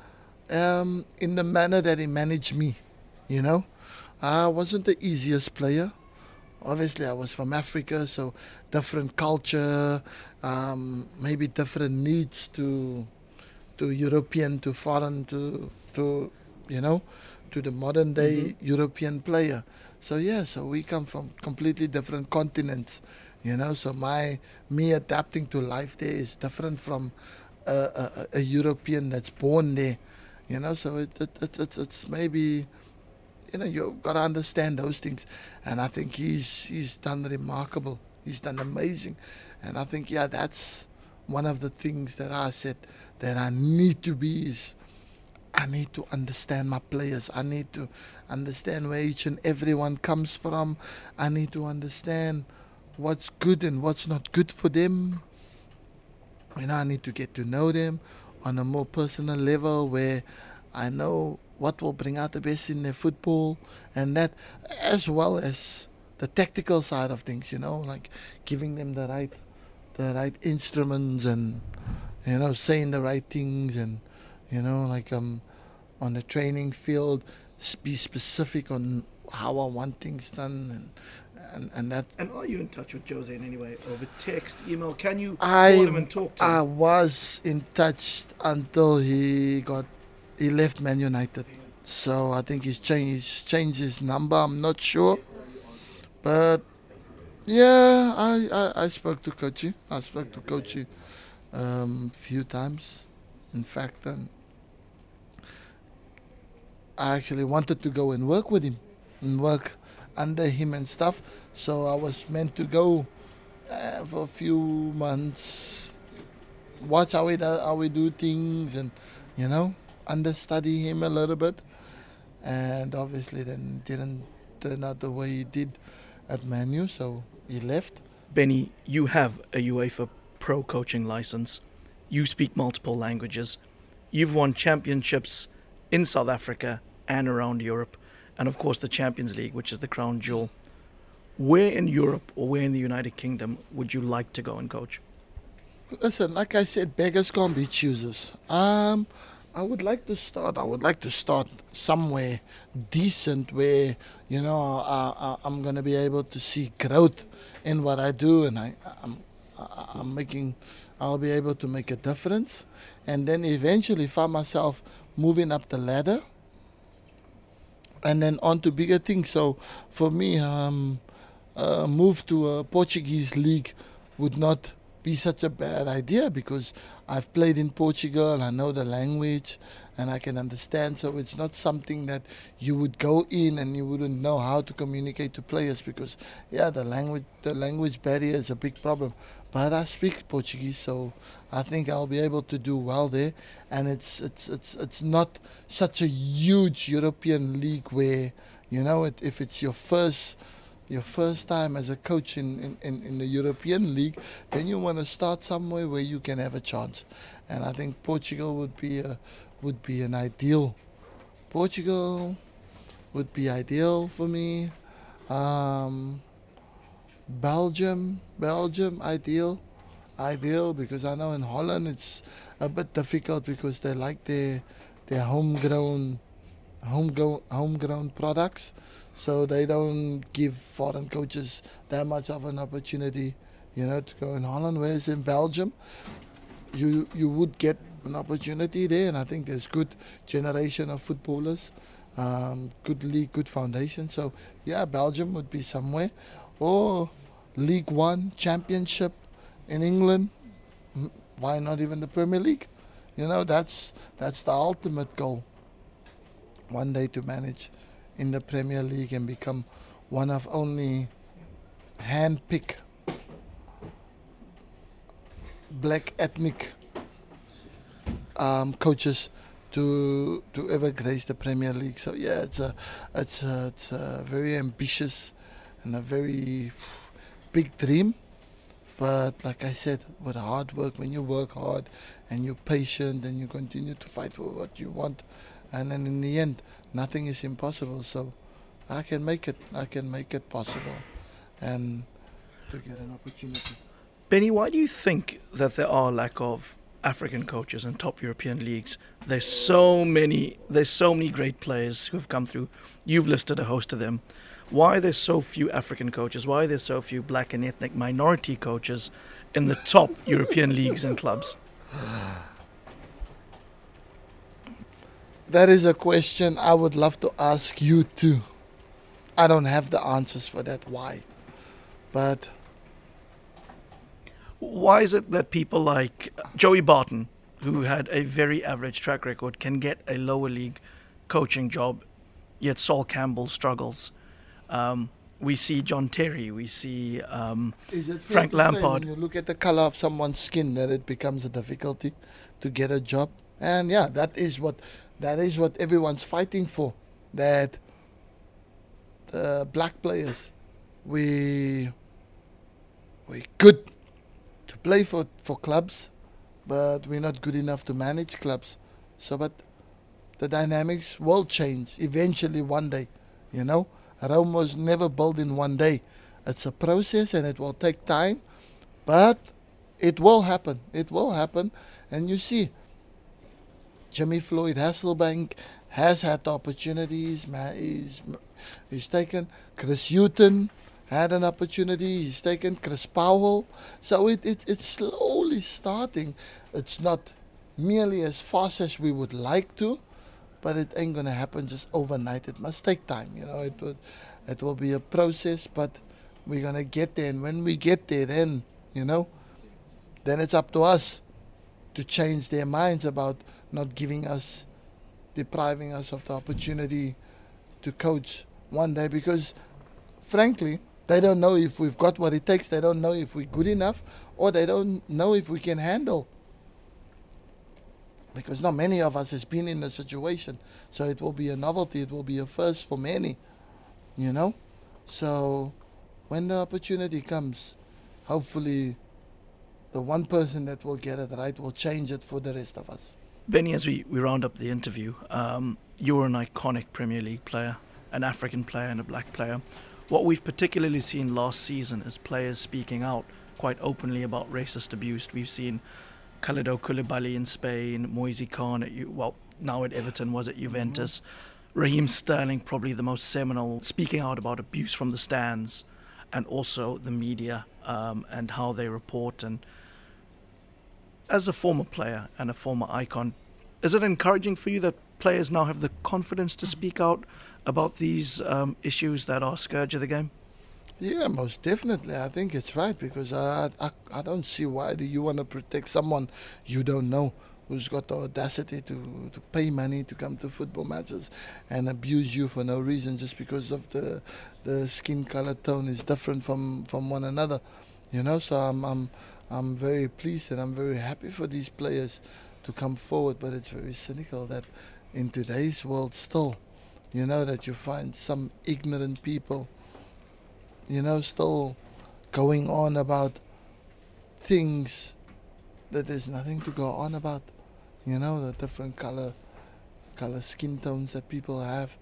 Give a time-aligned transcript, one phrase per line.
[0.50, 2.76] um, in the manner that he managed me,
[3.28, 3.64] you know.
[4.22, 5.92] I wasn't the easiest player.
[6.62, 8.32] Obviously, I was from Africa, so
[8.70, 10.02] different culture,
[10.42, 13.06] um, maybe different needs to
[13.76, 16.30] to European, to foreign, to to
[16.68, 17.02] you know,
[17.50, 18.66] to the modern day mm-hmm.
[18.66, 19.62] European player.
[20.04, 23.00] So yeah, so we come from completely different continents,
[23.42, 23.72] you know.
[23.72, 24.38] So my
[24.68, 27.10] me adapting to life there is different from
[27.66, 29.96] a, a, a European that's born there,
[30.46, 30.74] you know.
[30.74, 32.66] So it, it, it, it's it's maybe
[33.50, 35.24] you know, you've got to understand those things.
[35.64, 37.98] And I think he's he's done remarkable.
[38.26, 39.16] He's done amazing.
[39.62, 40.86] And I think yeah, that's
[41.28, 42.76] one of the things that I said
[43.20, 44.74] that I need to be is
[45.56, 47.30] I need to understand my players.
[47.34, 47.88] I need to
[48.28, 50.76] understand where each and everyone comes from.
[51.18, 52.44] I need to understand
[52.96, 55.20] what's good and what's not good for them.
[56.58, 58.00] You know, I need to get to know them
[58.44, 60.22] on a more personal level where
[60.74, 63.58] I know what will bring out the best in their football
[63.94, 64.32] and that
[64.82, 65.88] as well as
[66.18, 68.10] the tactical side of things you know like
[68.44, 69.32] giving them the right
[69.94, 71.60] the right instruments and
[72.26, 74.00] you know saying the right things and
[74.55, 75.40] you know like um
[76.00, 77.24] on the training field
[77.82, 80.90] be specific on how I want things done and
[81.55, 84.57] and, and that and are you in touch with Jose in any way over text
[84.68, 88.98] email can you I, call him and talk to him I was in touch until
[88.98, 89.86] he got
[90.38, 91.46] he left Man United.
[91.82, 94.36] So I think he's changed, he's changed his number.
[94.36, 95.18] I'm not sure.
[96.22, 96.62] But
[97.46, 99.74] yeah, I, I, I spoke to Coachy.
[99.90, 100.86] I spoke to Coachy
[101.52, 103.07] a um, few times.
[103.52, 104.28] In fact, and
[106.97, 108.78] I actually wanted to go and work with him
[109.20, 109.76] and work
[110.16, 111.22] under him and stuff.
[111.53, 113.07] So I was meant to go
[113.70, 114.59] uh, for a few
[114.97, 115.84] months
[116.88, 118.90] watch how we do, how we do things, and
[119.36, 119.74] you know,
[120.07, 121.62] understudy him a little bit.
[122.42, 124.22] And obviously, then didn't
[124.61, 125.78] turn out the way he did
[126.28, 128.01] at Manu, so he left.
[128.32, 131.61] Benny, you have a UEFA pro coaching license.
[132.09, 133.59] You speak multiple languages.
[134.11, 135.49] You've won championships
[135.95, 137.97] in South Africa and around Europe,
[138.36, 140.51] and of course the Champions League, which is the crown jewel.
[141.38, 144.68] Where in Europe or where in the United Kingdom would you like to go and
[144.68, 145.01] coach?
[146.01, 148.32] Listen, like I said, beggars can't be choosers.
[148.49, 149.07] Um,
[149.55, 150.59] I would like to start.
[150.59, 152.40] I would like to start somewhere
[152.90, 153.97] decent where
[154.28, 157.24] you know I, am going to be able to see growth
[157.64, 158.74] in what I do, and I,
[159.05, 159.16] I'm,
[159.95, 160.57] I'm making.
[161.01, 162.66] I'll be able to make a difference,
[163.07, 164.82] and then eventually find myself
[165.16, 166.20] moving up the ladder,
[168.02, 169.30] and then on to bigger things.
[169.30, 169.56] So
[169.88, 171.00] for me, um,
[171.56, 173.72] a move to a Portuguese league
[174.18, 174.72] would not
[175.05, 176.72] be such a bad idea because
[177.09, 179.59] I've played in Portugal, I know the language,
[179.98, 180.98] and I can understand.
[180.98, 182.22] So it's not something that
[182.59, 186.16] you would go in and you wouldn't know how to communicate to players because,
[186.50, 189.12] yeah, the language the language barrier is a big problem.
[189.52, 191.12] But I speak Portuguese, so
[191.52, 193.34] I think I'll be able to do well there.
[193.70, 198.32] And it's it's it's it's not such a huge European league where
[198.70, 200.38] you know it, if it's your first
[200.89, 204.18] your first time as a coach in, in, in the European League,
[204.51, 207.05] then you want to start somewhere where you can have a chance.
[207.49, 209.18] And I think Portugal would be a,
[209.62, 210.74] would be an ideal.
[211.51, 212.37] Portugal
[213.12, 214.70] would be ideal for me.
[215.30, 216.20] Um,
[217.28, 219.61] Belgium, Belgium, ideal,
[220.18, 222.22] ideal because I know in Holland it's
[222.61, 224.62] a bit difficult because they like their
[225.07, 226.18] their homegrown,
[226.85, 228.74] homegrown homegrown products.
[229.14, 233.34] So they don't give foreign coaches that much of an opportunity,
[233.76, 234.78] you know, to go in Holland.
[234.78, 235.72] Whereas in Belgium,
[236.74, 239.88] you you would get an opportunity there, and I think there's good
[240.26, 241.72] generation of footballers,
[242.16, 244.08] um, good league, good foundation.
[244.08, 244.32] So
[244.64, 246.10] yeah, Belgium would be somewhere,
[246.58, 247.08] or
[247.56, 249.12] League One Championship
[249.68, 250.28] in England.
[251.38, 252.66] Why not even the Premier League?
[253.16, 255.44] You know, that's that's the ultimate goal.
[256.68, 257.70] One day to manage
[258.18, 259.64] in the Premier League and become
[260.10, 261.08] one of only
[262.00, 262.82] hand-picked
[265.70, 266.72] black ethnic
[268.36, 269.30] um, coaches
[269.72, 271.98] to to ever grace the Premier League.
[271.98, 272.74] So yeah, it's a
[273.14, 275.34] it's a, it's a very ambitious
[275.82, 276.70] and a very
[277.52, 278.14] big dream.
[278.96, 281.90] But like I said, with hard work, when you work hard
[282.30, 285.24] and you're patient and you continue to fight for what you want,
[285.72, 286.62] and then in the end,
[286.95, 288.03] nothing is impossible.
[288.03, 288.32] So
[288.88, 289.57] I can make it.
[289.74, 290.97] I can make it possible,
[291.61, 292.05] and
[292.70, 293.76] to get an opportunity.
[294.28, 298.64] Benny, why do you think that there are lack of African coaches in top European
[298.64, 298.99] leagues?
[299.26, 300.57] There's so many.
[300.70, 302.68] There's so many great players who have come through.
[303.05, 304.20] You've listed a host of them.
[304.70, 306.47] Why are there so few African coaches?
[306.47, 309.11] Why are there so few black and ethnic minority coaches
[309.55, 311.57] in the top European leagues and clubs?
[315.55, 318.40] That is a question I would love to ask you too.
[319.38, 321.22] I don't have the answers for that why.
[322.11, 322.48] But
[324.59, 327.28] why is it that people like Joey Barton,
[327.62, 330.80] who had a very average track record, can get a lower league
[331.28, 332.02] coaching job,
[332.59, 334.11] yet Sol Campbell struggles?
[334.68, 337.74] Um, we see John Terry, we see um,
[338.22, 339.05] Frank Lampard.
[339.05, 342.12] when you look at the color of someone's skin, that it becomes a difficulty
[342.61, 343.30] to get a job.
[343.61, 344.80] And yeah, that is what
[345.20, 346.94] that is what everyone's fighting for.
[347.32, 347.78] That
[349.28, 350.52] the black players,
[351.04, 351.90] we
[353.26, 353.90] we good
[354.68, 356.10] to play for for clubs,
[356.66, 358.78] but we're not good enough to manage clubs.
[359.18, 359.52] So, but
[360.38, 363.08] the dynamics will change eventually one day.
[363.52, 363.86] You know,
[364.22, 366.02] Rome was never built in one day.
[366.46, 368.42] It's a process and it will take time,
[369.06, 369.38] but
[369.98, 370.80] it will happen.
[370.92, 371.70] It will happen,
[372.10, 372.70] and you see
[374.14, 375.54] Jimmy Floyd Hasselbaink
[375.88, 377.46] has had opportunities.
[377.76, 378.22] He's,
[378.88, 380.70] he's taken Chris Hughton
[381.06, 382.22] had an opportunity.
[382.22, 383.66] He's taken Chris Powell.
[384.00, 386.34] So it, it, it's slowly starting.
[386.72, 387.32] It's not
[387.76, 389.98] merely as fast as we would like to,
[390.62, 392.48] but it ain't gonna happen just overnight.
[392.48, 393.30] It must take time.
[393.34, 393.96] You know, it will,
[394.46, 395.90] it will be a process, but
[396.46, 397.30] we're gonna get there.
[397.30, 398.62] And when we get there, then
[398.94, 399.26] you know,
[400.22, 401.20] then it's up to us
[401.94, 403.36] to change their minds about
[403.75, 404.66] not giving us,
[405.35, 407.16] depriving us of the opportunity
[407.83, 409.55] to coach one day because,
[410.22, 412.68] frankly, they don't know if we've got what it takes.
[412.68, 414.03] They don't know if we're good enough,
[414.37, 416.27] or they don't know if we can handle
[418.35, 420.59] because not many of us has been in a situation.
[420.91, 422.03] So it will be a novelty.
[422.03, 423.37] It will be a first for many,
[424.16, 424.55] you know.
[425.07, 425.72] So
[426.29, 427.77] when the opportunity comes,
[428.25, 428.97] hopefully
[429.93, 432.91] the one person that will get it right will change it for the rest of
[432.91, 433.16] us.
[433.47, 437.76] Benny, as we, we round up the interview, um, you're an iconic Premier League player,
[438.11, 439.61] an African player, and a black player.
[440.09, 443.26] What we've particularly seen last season is players speaking out
[443.59, 445.28] quite openly about racist abuse.
[445.32, 445.80] We've seen
[446.40, 451.80] Kalidou Koulibaly in Spain, Moise Kean at well now at Everton was at Juventus, mm-hmm.
[451.80, 455.84] Raheem Sterling probably the most seminal, speaking out about abuse from the stands,
[456.32, 459.42] and also the media um, and how they report.
[459.42, 459.59] And
[461.29, 463.35] as a former player and a former icon,
[463.83, 467.25] is it encouraging for you that players now have the confidence to speak out
[467.66, 470.31] about these um, issues that are scourge of the game?
[471.01, 472.16] Yeah, most definitely.
[472.16, 475.45] I think it's right because I, I, I don't see why do you want to
[475.45, 476.29] protect someone
[476.66, 477.33] you don't know
[477.68, 481.31] who's got the audacity to, to pay money to come to football matches
[481.70, 484.20] and abuse you for no reason just because of the
[484.64, 487.61] the skin color tone is different from, from one another.
[488.12, 489.11] You know, so I'm I'm
[489.51, 492.20] I'm very pleased and I'm very happy for these players
[492.64, 494.64] to come forward, but it's very cynical that
[495.12, 496.57] in today's world still,
[497.12, 499.68] you know, that you find some ignorant people
[500.88, 501.76] you know, still
[502.32, 503.32] going on about
[504.40, 505.14] things
[505.90, 507.42] that there's nothing to go on about.
[508.07, 509.32] You know, the different color
[510.16, 511.97] color skin tones that people have.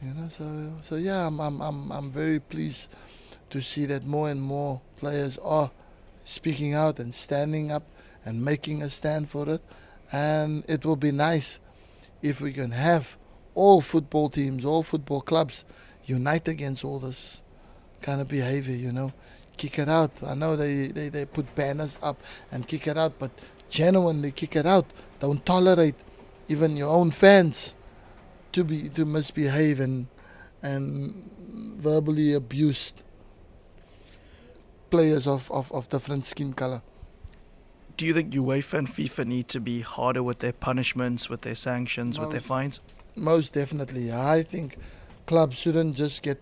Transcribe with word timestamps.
You 0.00 0.14
know, 0.14 0.28
so 0.28 0.72
so 0.82 0.96
yeah, 0.96 1.26
I'm 1.26 1.40
I'm 1.40 1.60
I'm 1.60 1.90
I'm 1.90 2.10
very 2.10 2.38
pleased 2.38 2.94
to 3.50 3.60
see 3.60 3.86
that 3.86 4.04
more 4.06 4.30
and 4.30 4.40
more 4.40 4.80
players 4.96 5.38
are 5.38 5.70
speaking 6.28 6.74
out 6.74 6.98
and 6.98 7.14
standing 7.14 7.72
up 7.72 7.84
and 8.24 8.44
making 8.44 8.82
a 8.82 8.90
stand 8.90 9.28
for 9.28 9.48
it. 9.48 9.62
And 10.12 10.62
it 10.68 10.84
will 10.84 10.96
be 10.96 11.10
nice 11.10 11.60
if 12.22 12.40
we 12.40 12.52
can 12.52 12.70
have 12.70 13.16
all 13.54 13.80
football 13.80 14.28
teams, 14.28 14.64
all 14.64 14.82
football 14.82 15.22
clubs 15.22 15.64
unite 16.04 16.46
against 16.46 16.84
all 16.84 16.98
this 16.98 17.42
kind 18.02 18.20
of 18.20 18.28
behavior, 18.28 18.76
you 18.76 18.92
know. 18.92 19.12
Kick 19.56 19.78
it 19.78 19.88
out. 19.88 20.12
I 20.22 20.34
know 20.34 20.54
they, 20.54 20.88
they, 20.88 21.08
they 21.08 21.24
put 21.24 21.52
banners 21.54 21.98
up 22.02 22.22
and 22.52 22.68
kick 22.68 22.86
it 22.86 22.96
out, 22.96 23.18
but 23.18 23.30
genuinely 23.70 24.30
kick 24.30 24.54
it 24.54 24.66
out. 24.66 24.86
Don't 25.20 25.44
tolerate 25.44 25.96
even 26.48 26.76
your 26.76 26.90
own 26.90 27.10
fans 27.10 27.74
to 28.52 28.64
be 28.64 28.88
to 28.90 29.04
misbehave 29.04 29.80
and 29.80 30.06
and 30.62 31.30
verbally 31.76 32.34
abused 32.34 33.02
players 34.90 35.26
of, 35.26 35.50
of, 35.50 35.70
of 35.72 35.88
different 35.88 36.24
skin 36.24 36.52
color. 36.52 36.82
Do 37.96 38.06
you 38.06 38.14
think 38.14 38.32
UEFA 38.32 38.78
and 38.78 38.88
FIFA 38.88 39.26
need 39.26 39.48
to 39.48 39.60
be 39.60 39.80
harder 39.80 40.22
with 40.22 40.38
their 40.38 40.52
punishments, 40.52 41.28
with 41.28 41.42
their 41.42 41.56
sanctions, 41.56 42.18
most, 42.18 42.26
with 42.26 42.32
their 42.32 42.40
fines? 42.40 42.80
Most 43.16 43.54
definitely. 43.54 44.12
I 44.12 44.44
think 44.44 44.78
clubs 45.26 45.58
shouldn't 45.58 45.96
just 45.96 46.22
get 46.22 46.40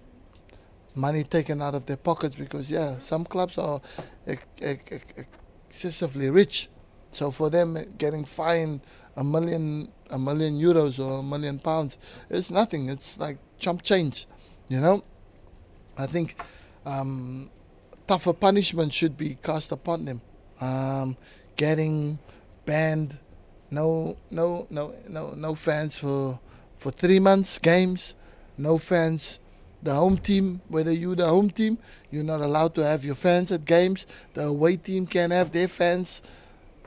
money 0.95 1.23
taken 1.23 1.63
out 1.63 1.75
of 1.75 1.87
their 1.87 1.97
pockets 1.97 2.37
because 2.37 2.71
yeah, 2.71 2.99
some 2.99 3.25
clubs 3.25 3.59
are 3.59 3.81
excessively 5.71 6.31
rich, 6.31 6.69
so 7.11 7.31
for 7.31 7.51
them 7.51 7.79
getting 7.99 8.25
fined 8.25 8.81
a 9.17 9.25
million 9.25 9.91
a 10.11 10.19
million 10.19 10.59
euros 10.59 11.05
or 11.05 11.21
a 11.21 11.23
million 11.23 11.59
pounds 11.59 11.99
is 12.29 12.51
nothing. 12.51 12.89
It's 12.89 13.19
like 13.19 13.39
chump 13.59 13.83
change, 13.83 14.27
you 14.69 14.81
know. 14.81 15.03
I 15.99 16.07
think 16.07 16.41
um, 16.85 17.51
tougher 18.07 18.33
punishment 18.33 18.93
should 18.93 19.17
be 19.17 19.37
cast 19.43 19.73
upon 19.73 20.05
them. 20.05 20.21
Um, 20.61 21.17
getting 21.57 22.19
banned, 22.65 23.19
no, 23.71 24.17
no, 24.31 24.67
no, 24.71 24.95
no, 25.09 25.31
no 25.31 25.55
fans 25.55 25.99
for 25.99 26.39
for 26.77 26.91
three 26.91 27.19
months 27.19 27.59
games, 27.59 28.15
no 28.59 28.79
fans 28.79 29.41
the 29.83 29.95
home 29.95 30.19
team, 30.19 30.61
whether 30.69 30.93
you 30.93 31.15
the 31.15 31.27
home 31.27 31.51
team, 31.51 31.79
you're 32.11 32.25
not 32.25 32.41
allowed 32.41 32.75
to 32.75 32.85
have 32.85 33.05
your 33.05 33.15
fans 33.15 33.53
at 33.53 33.65
games. 33.65 34.07
The 34.35 34.45
away 34.45 34.77
team 34.77 35.07
can 35.07 35.31
have 35.31 35.53
their 35.53 35.69
fans 35.69 36.23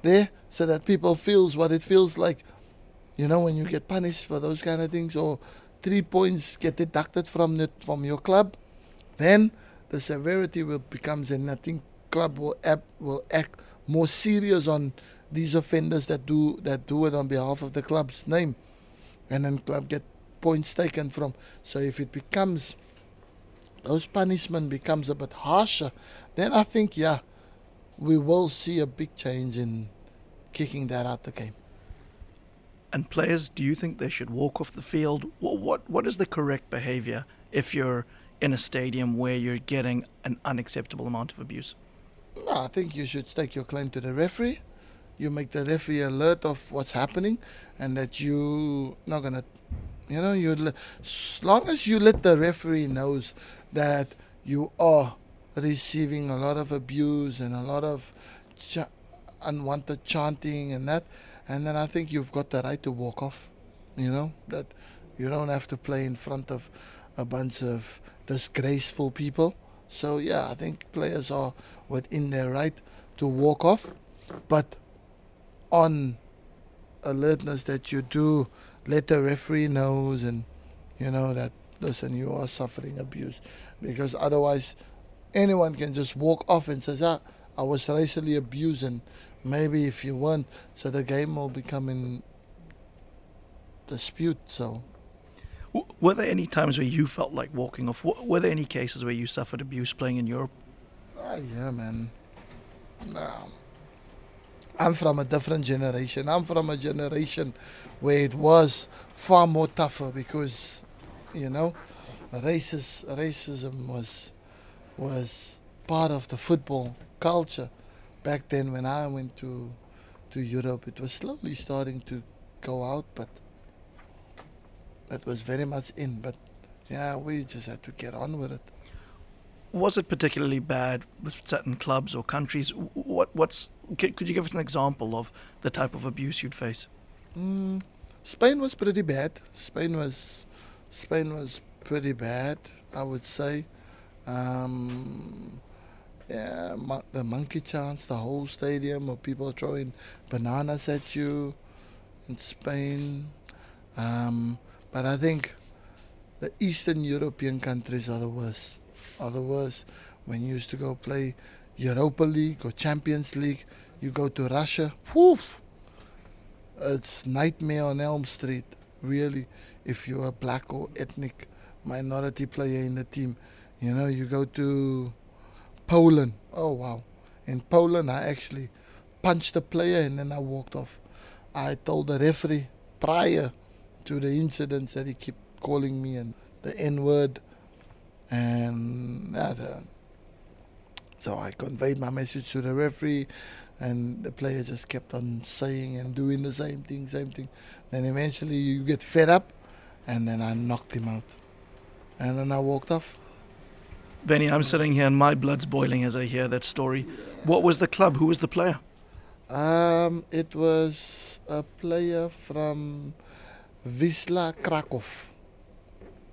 there 0.01 0.29
so 0.49 0.65
that 0.65 0.85
people 0.85 1.15
feels 1.15 1.55
what 1.55 1.71
it 1.71 1.81
feels 1.81 2.17
like. 2.17 2.43
You 3.15 3.27
know, 3.27 3.41
when 3.41 3.55
you 3.55 3.63
get 3.63 3.87
punished 3.87 4.25
for 4.25 4.39
those 4.39 4.61
kind 4.61 4.81
of 4.81 4.91
things 4.91 5.15
or 5.15 5.39
three 5.81 6.01
points 6.01 6.57
get 6.57 6.75
deducted 6.75 7.27
from 7.27 7.57
the, 7.57 7.69
from 7.79 8.03
your 8.03 8.17
club, 8.17 8.55
then 9.17 9.51
the 9.89 9.99
severity 9.99 10.63
will 10.63 10.79
becomes 10.79 11.31
and 11.31 11.49
I 11.49 11.55
think 11.55 11.81
club 12.11 12.39
will 12.39 12.55
act, 12.63 12.83
will 12.99 13.23
act 13.31 13.59
more 13.87 14.07
serious 14.07 14.67
on 14.67 14.93
these 15.31 15.55
offenders 15.55 16.07
that 16.07 16.25
do 16.25 16.57
that 16.61 16.87
do 16.87 17.05
it 17.05 17.13
on 17.13 17.27
behalf 17.27 17.61
of 17.61 17.73
the 17.73 17.81
club's 17.81 18.27
name. 18.27 18.55
And 19.29 19.45
then 19.45 19.59
club 19.59 19.89
get 19.89 20.03
points 20.41 20.73
taken 20.73 21.09
from. 21.09 21.33
So 21.63 21.79
if 21.79 21.99
it 21.99 22.11
becomes 22.11 22.75
those 23.83 24.05
punishment 24.05 24.69
becomes 24.69 25.09
a 25.09 25.15
bit 25.15 25.31
harsher, 25.33 25.91
then 26.35 26.53
I 26.53 26.63
think 26.63 26.97
yeah, 26.97 27.19
we 27.97 28.17
will 28.17 28.49
see 28.49 28.79
a 28.79 28.87
big 28.87 29.15
change 29.15 29.57
in 29.57 29.89
kicking 30.51 30.87
that 30.87 31.05
out 31.05 31.23
the 31.23 31.31
game. 31.31 31.53
And 32.91 33.07
players, 33.09 33.49
do 33.49 33.63
you 33.63 33.75
think 33.75 33.99
they 33.99 34.09
should 34.09 34.31
walk 34.31 34.59
off 34.59 34.71
the 34.71 34.81
field? 34.81 35.25
What 35.39 35.57
what, 35.59 35.89
what 35.89 36.07
is 36.07 36.17
the 36.17 36.25
correct 36.25 36.69
behavior 36.69 37.25
if 37.51 37.75
you're 37.75 38.05
in 38.41 38.53
a 38.53 38.57
stadium 38.57 39.17
where 39.17 39.35
you're 39.35 39.57
getting 39.59 40.05
an 40.23 40.37
unacceptable 40.45 41.07
amount 41.07 41.31
of 41.33 41.39
abuse? 41.39 41.75
No, 42.45 42.63
I 42.63 42.67
think 42.67 42.95
you 42.95 43.05
should 43.05 43.27
stake 43.27 43.55
your 43.55 43.65
claim 43.65 43.89
to 43.91 43.99
the 43.99 44.13
referee. 44.13 44.59
You 45.17 45.29
make 45.29 45.51
the 45.51 45.65
referee 45.65 46.01
alert 46.01 46.45
of 46.45 46.71
what's 46.71 46.93
happening, 46.93 47.37
and 47.77 47.97
that 47.97 48.21
you 48.21 48.95
not 49.05 49.23
gonna 49.23 49.43
you 50.09 50.21
know, 50.21 50.33
you 50.33 50.73
as 50.99 51.39
long 51.43 51.69
as 51.69 51.85
you 51.85 51.99
let 51.99 52.23
the 52.23 52.35
referee 52.35 52.87
knows 52.87 53.35
that 53.73 54.15
you 54.43 54.71
are 54.79 55.15
receiving 55.55 56.31
a 56.31 56.37
lot 56.37 56.57
of 56.57 56.71
abuse 56.71 57.41
and 57.41 57.53
a 57.55 57.61
lot 57.61 57.83
of 57.83 58.11
unwanted 59.43 60.03
chanting 60.03 60.73
and 60.73 60.87
that, 60.87 61.03
and 61.47 61.65
then 61.65 61.75
I 61.75 61.85
think 61.85 62.11
you've 62.11 62.31
got 62.31 62.49
the 62.49 62.61
right 62.63 62.81
to 62.83 62.91
walk 62.91 63.21
off. 63.21 63.49
You 63.95 64.09
know 64.09 64.33
that 64.47 64.65
you 65.19 65.29
don't 65.29 65.49
have 65.49 65.67
to 65.67 65.77
play 65.77 66.05
in 66.05 66.15
front 66.15 66.49
of 66.49 66.71
a 67.19 67.25
bunch 67.25 67.61
of 67.61 67.99
disgraceful 68.25 69.11
people. 69.11 69.53
So 69.89 70.19
yeah, 70.19 70.49
I 70.49 70.53
think 70.53 70.89
players 70.93 71.29
are 71.31 71.53
within 71.89 72.29
their 72.29 72.49
right 72.49 72.73
to 73.17 73.27
walk 73.27 73.65
off, 73.65 73.91
but 74.47 74.77
on 75.69 76.17
alertness 77.03 77.63
that 77.63 77.91
you 77.91 78.01
do 78.01 78.47
let 78.87 79.07
the 79.07 79.21
referee 79.21 79.67
knows 79.67 80.23
and 80.23 80.43
you 80.97 81.11
know 81.11 81.33
that 81.33 81.51
listen 81.81 82.15
you 82.15 82.31
are 82.31 82.47
suffering 82.47 82.97
abuse. 82.99 83.35
Because 83.81 84.15
otherwise 84.17 84.77
anyone 85.33 85.75
can 85.75 85.93
just 85.93 86.15
walk 86.15 86.45
off 86.47 86.69
and 86.69 86.81
says 86.81 87.01
ah 87.01 87.19
I 87.57 87.63
was 87.63 87.89
racially 87.89 88.37
abused 88.37 88.83
and 88.83 89.01
maybe 89.43 89.85
if 89.85 90.05
you 90.05 90.15
weren't 90.15 90.47
so 90.73 90.89
the 90.89 91.03
game 91.03 91.35
will 91.35 91.49
become 91.49 91.89
in 91.89 92.23
dispute. 93.87 94.39
So 94.45 94.81
were 96.01 96.13
there 96.13 96.29
any 96.29 96.47
times 96.47 96.77
where 96.77 96.87
you 96.87 97.07
felt 97.07 97.33
like 97.33 97.53
walking 97.53 97.89
off 97.89 98.03
were 98.03 98.39
there 98.39 98.51
any 98.51 98.65
cases 98.65 99.03
where 99.03 99.13
you 99.13 99.27
suffered 99.27 99.61
abuse 99.61 99.93
playing 99.93 100.17
in 100.17 100.27
Europe 100.27 100.51
ah, 101.19 101.35
yeah 101.35 101.71
man 101.71 102.09
no 103.13 103.49
I'm 104.81 104.93
from 104.93 105.19
a 105.19 105.25
different 105.25 105.65
generation. 105.65 106.29
I'm 106.29 106.45
from 106.45 106.69
a 106.69 106.77
generation 106.77 107.53
where 107.99 108.19
it 108.19 108.33
was 108.33 108.87
far 109.11 109.45
more 109.45 109.67
tougher 109.67 110.09
because, 110.09 110.81
you 111.33 111.49
know, 111.49 111.73
racist, 112.31 113.05
racism 113.17 113.87
was 113.87 114.31
was 114.95 115.51
part 115.85 116.11
of 116.11 116.27
the 116.29 116.37
football 116.37 116.95
culture 117.19 117.69
back 118.23 118.47
then 118.47 118.71
when 118.71 118.85
I 118.85 119.05
went 119.07 119.35
to 119.37 119.69
to 120.31 120.39
Europe. 120.39 120.87
It 120.87 121.01
was 121.01 121.11
slowly 121.11 121.55
starting 121.55 121.99
to 122.01 122.23
go 122.61 122.81
out, 122.81 123.03
but 123.15 123.27
that 125.09 125.25
was 125.25 125.41
very 125.41 125.65
much 125.65 125.91
in. 125.97 126.21
But 126.21 126.35
yeah, 126.89 127.15
we 127.15 127.43
just 127.43 127.67
had 127.67 127.83
to 127.83 127.91
get 127.91 128.13
on 128.13 128.39
with 128.39 128.51
it. 128.51 128.61
Was 129.71 129.97
it 129.97 130.09
particularly 130.09 130.59
bad 130.59 131.05
with 131.21 131.47
certain 131.47 131.75
clubs 131.75 132.15
or 132.15 132.23
countries? 132.23 132.71
What 132.93 133.35
what's 133.35 133.69
could 133.97 134.27
you 134.27 134.33
give 134.33 134.45
us 134.45 134.53
an 134.53 134.59
example 134.59 135.15
of 135.15 135.31
the 135.61 135.69
type 135.69 135.93
of 135.93 136.05
abuse 136.05 136.41
you'd 136.41 136.55
face? 136.55 136.87
Mm, 137.37 137.83
Spain 138.23 138.59
was 138.59 138.73
pretty 138.73 139.03
bad. 139.03 139.39
Spain 139.53 139.95
was 139.95 140.45
Spain 140.89 141.33
was 141.35 141.61
pretty 141.83 142.13
bad, 142.13 142.57
I 142.93 143.03
would 143.03 143.23
say. 143.23 143.65
Um, 144.25 145.59
yeah, 146.27 146.75
the 147.11 147.23
monkey 147.23 147.59
chants, 147.59 148.05
the 148.05 148.17
whole 148.17 148.45
stadium 148.47 149.09
of 149.09 149.21
people 149.23 149.51
throwing 149.51 149.93
bananas 150.29 150.87
at 150.89 151.15
you 151.15 151.53
in 152.27 152.37
Spain. 152.37 153.25
Um, 153.97 154.57
but 154.91 155.05
I 155.05 155.17
think 155.17 155.55
the 156.39 156.51
Eastern 156.59 157.03
European 157.03 157.59
countries 157.59 158.09
are 158.09 158.19
the 158.19 158.29
worst. 158.29 158.77
Are 159.19 159.31
the 159.31 159.41
worst. 159.41 159.85
When 160.25 160.41
you 160.41 160.53
used 160.53 160.69
to 160.71 160.77
go 160.77 160.95
play 160.95 161.35
Europa 161.75 162.23
League 162.23 162.65
or 162.65 162.71
Champions 162.71 163.35
League, 163.35 163.65
you 164.01 164.11
go 164.11 164.29
to 164.29 164.47
Russia. 164.47 164.93
Woof! 165.13 165.61
It's 166.81 167.25
nightmare 167.25 167.85
on 167.85 167.99
Elm 168.01 168.23
Street. 168.25 168.65
Really, 169.01 169.47
if 169.85 170.07
you're 170.07 170.27
a 170.27 170.31
black 170.31 170.73
or 170.73 170.89
ethnic 170.95 171.47
minority 171.83 172.45
player 172.45 172.81
in 172.81 172.95
the 172.95 173.03
team, 173.03 173.35
you 173.79 173.93
know, 173.93 174.07
you 174.07 174.25
go 174.25 174.45
to 174.45 175.13
Poland. 175.87 176.33
Oh 176.53 176.73
wow! 176.73 177.03
In 177.47 177.61
Poland, 177.61 178.09
I 178.11 178.23
actually 178.23 178.69
punched 179.21 179.55
a 179.55 179.61
player 179.61 180.01
and 180.01 180.19
then 180.19 180.31
I 180.31 180.39
walked 180.39 180.75
off. 180.75 180.99
I 181.53 181.75
told 181.75 182.07
the 182.07 182.19
referee 182.19 182.67
prior 182.99 183.51
to 184.09 184.19
the 184.19 184.39
incidents 184.39 184.93
that 184.93 185.05
he 185.05 185.13
kept 185.13 185.37
calling 185.59 186.01
me 186.01 186.17
and 186.17 186.33
the 186.63 186.75
N 186.79 187.03
word, 187.03 187.39
and 188.31 189.37
uh, 189.37 189.53
so 191.19 191.37
I 191.37 191.51
conveyed 191.51 191.99
my 191.99 192.09
message 192.09 192.51
to 192.53 192.61
the 192.61 192.73
referee, 192.73 193.27
and 193.79 194.23
the 194.23 194.31
player 194.31 194.63
just 194.63 194.89
kept 194.89 195.13
on 195.13 195.41
saying 195.43 195.97
and 195.97 196.15
doing 196.15 196.41
the 196.41 196.51
same 196.51 196.81
thing, 196.81 197.05
same 197.05 197.29
thing. 197.29 197.49
Then 197.91 198.03
eventually 198.05 198.55
you 198.55 198.83
get 198.83 199.03
fed 199.03 199.29
up, 199.29 199.53
and 200.07 200.27
then 200.27 200.41
I 200.41 200.55
knocked 200.55 200.91
him 200.91 201.07
out, 201.07 201.29
and 202.17 202.39
then 202.39 202.51
I 202.51 202.57
walked 202.57 202.89
off. 202.89 203.15
Benny, 204.25 204.49
I'm 204.49 204.63
sitting 204.63 204.91
here 204.93 205.05
and 205.05 205.15
my 205.15 205.35
blood's 205.35 205.67
boiling 205.67 206.03
as 206.03 206.15
I 206.15 206.25
hear 206.25 206.47
that 206.47 206.63
story. 206.63 207.05
What 207.43 207.61
was 207.61 207.77
the 207.77 207.87
club? 207.87 208.17
Who 208.17 208.25
was 208.25 208.39
the 208.39 208.47
player? 208.47 208.79
Um, 209.49 210.25
it 210.31 210.55
was 210.55 211.39
a 211.47 211.61
player 211.61 212.27
from 212.27 213.13
Wisla 213.89 214.53
Krakow 214.61 215.01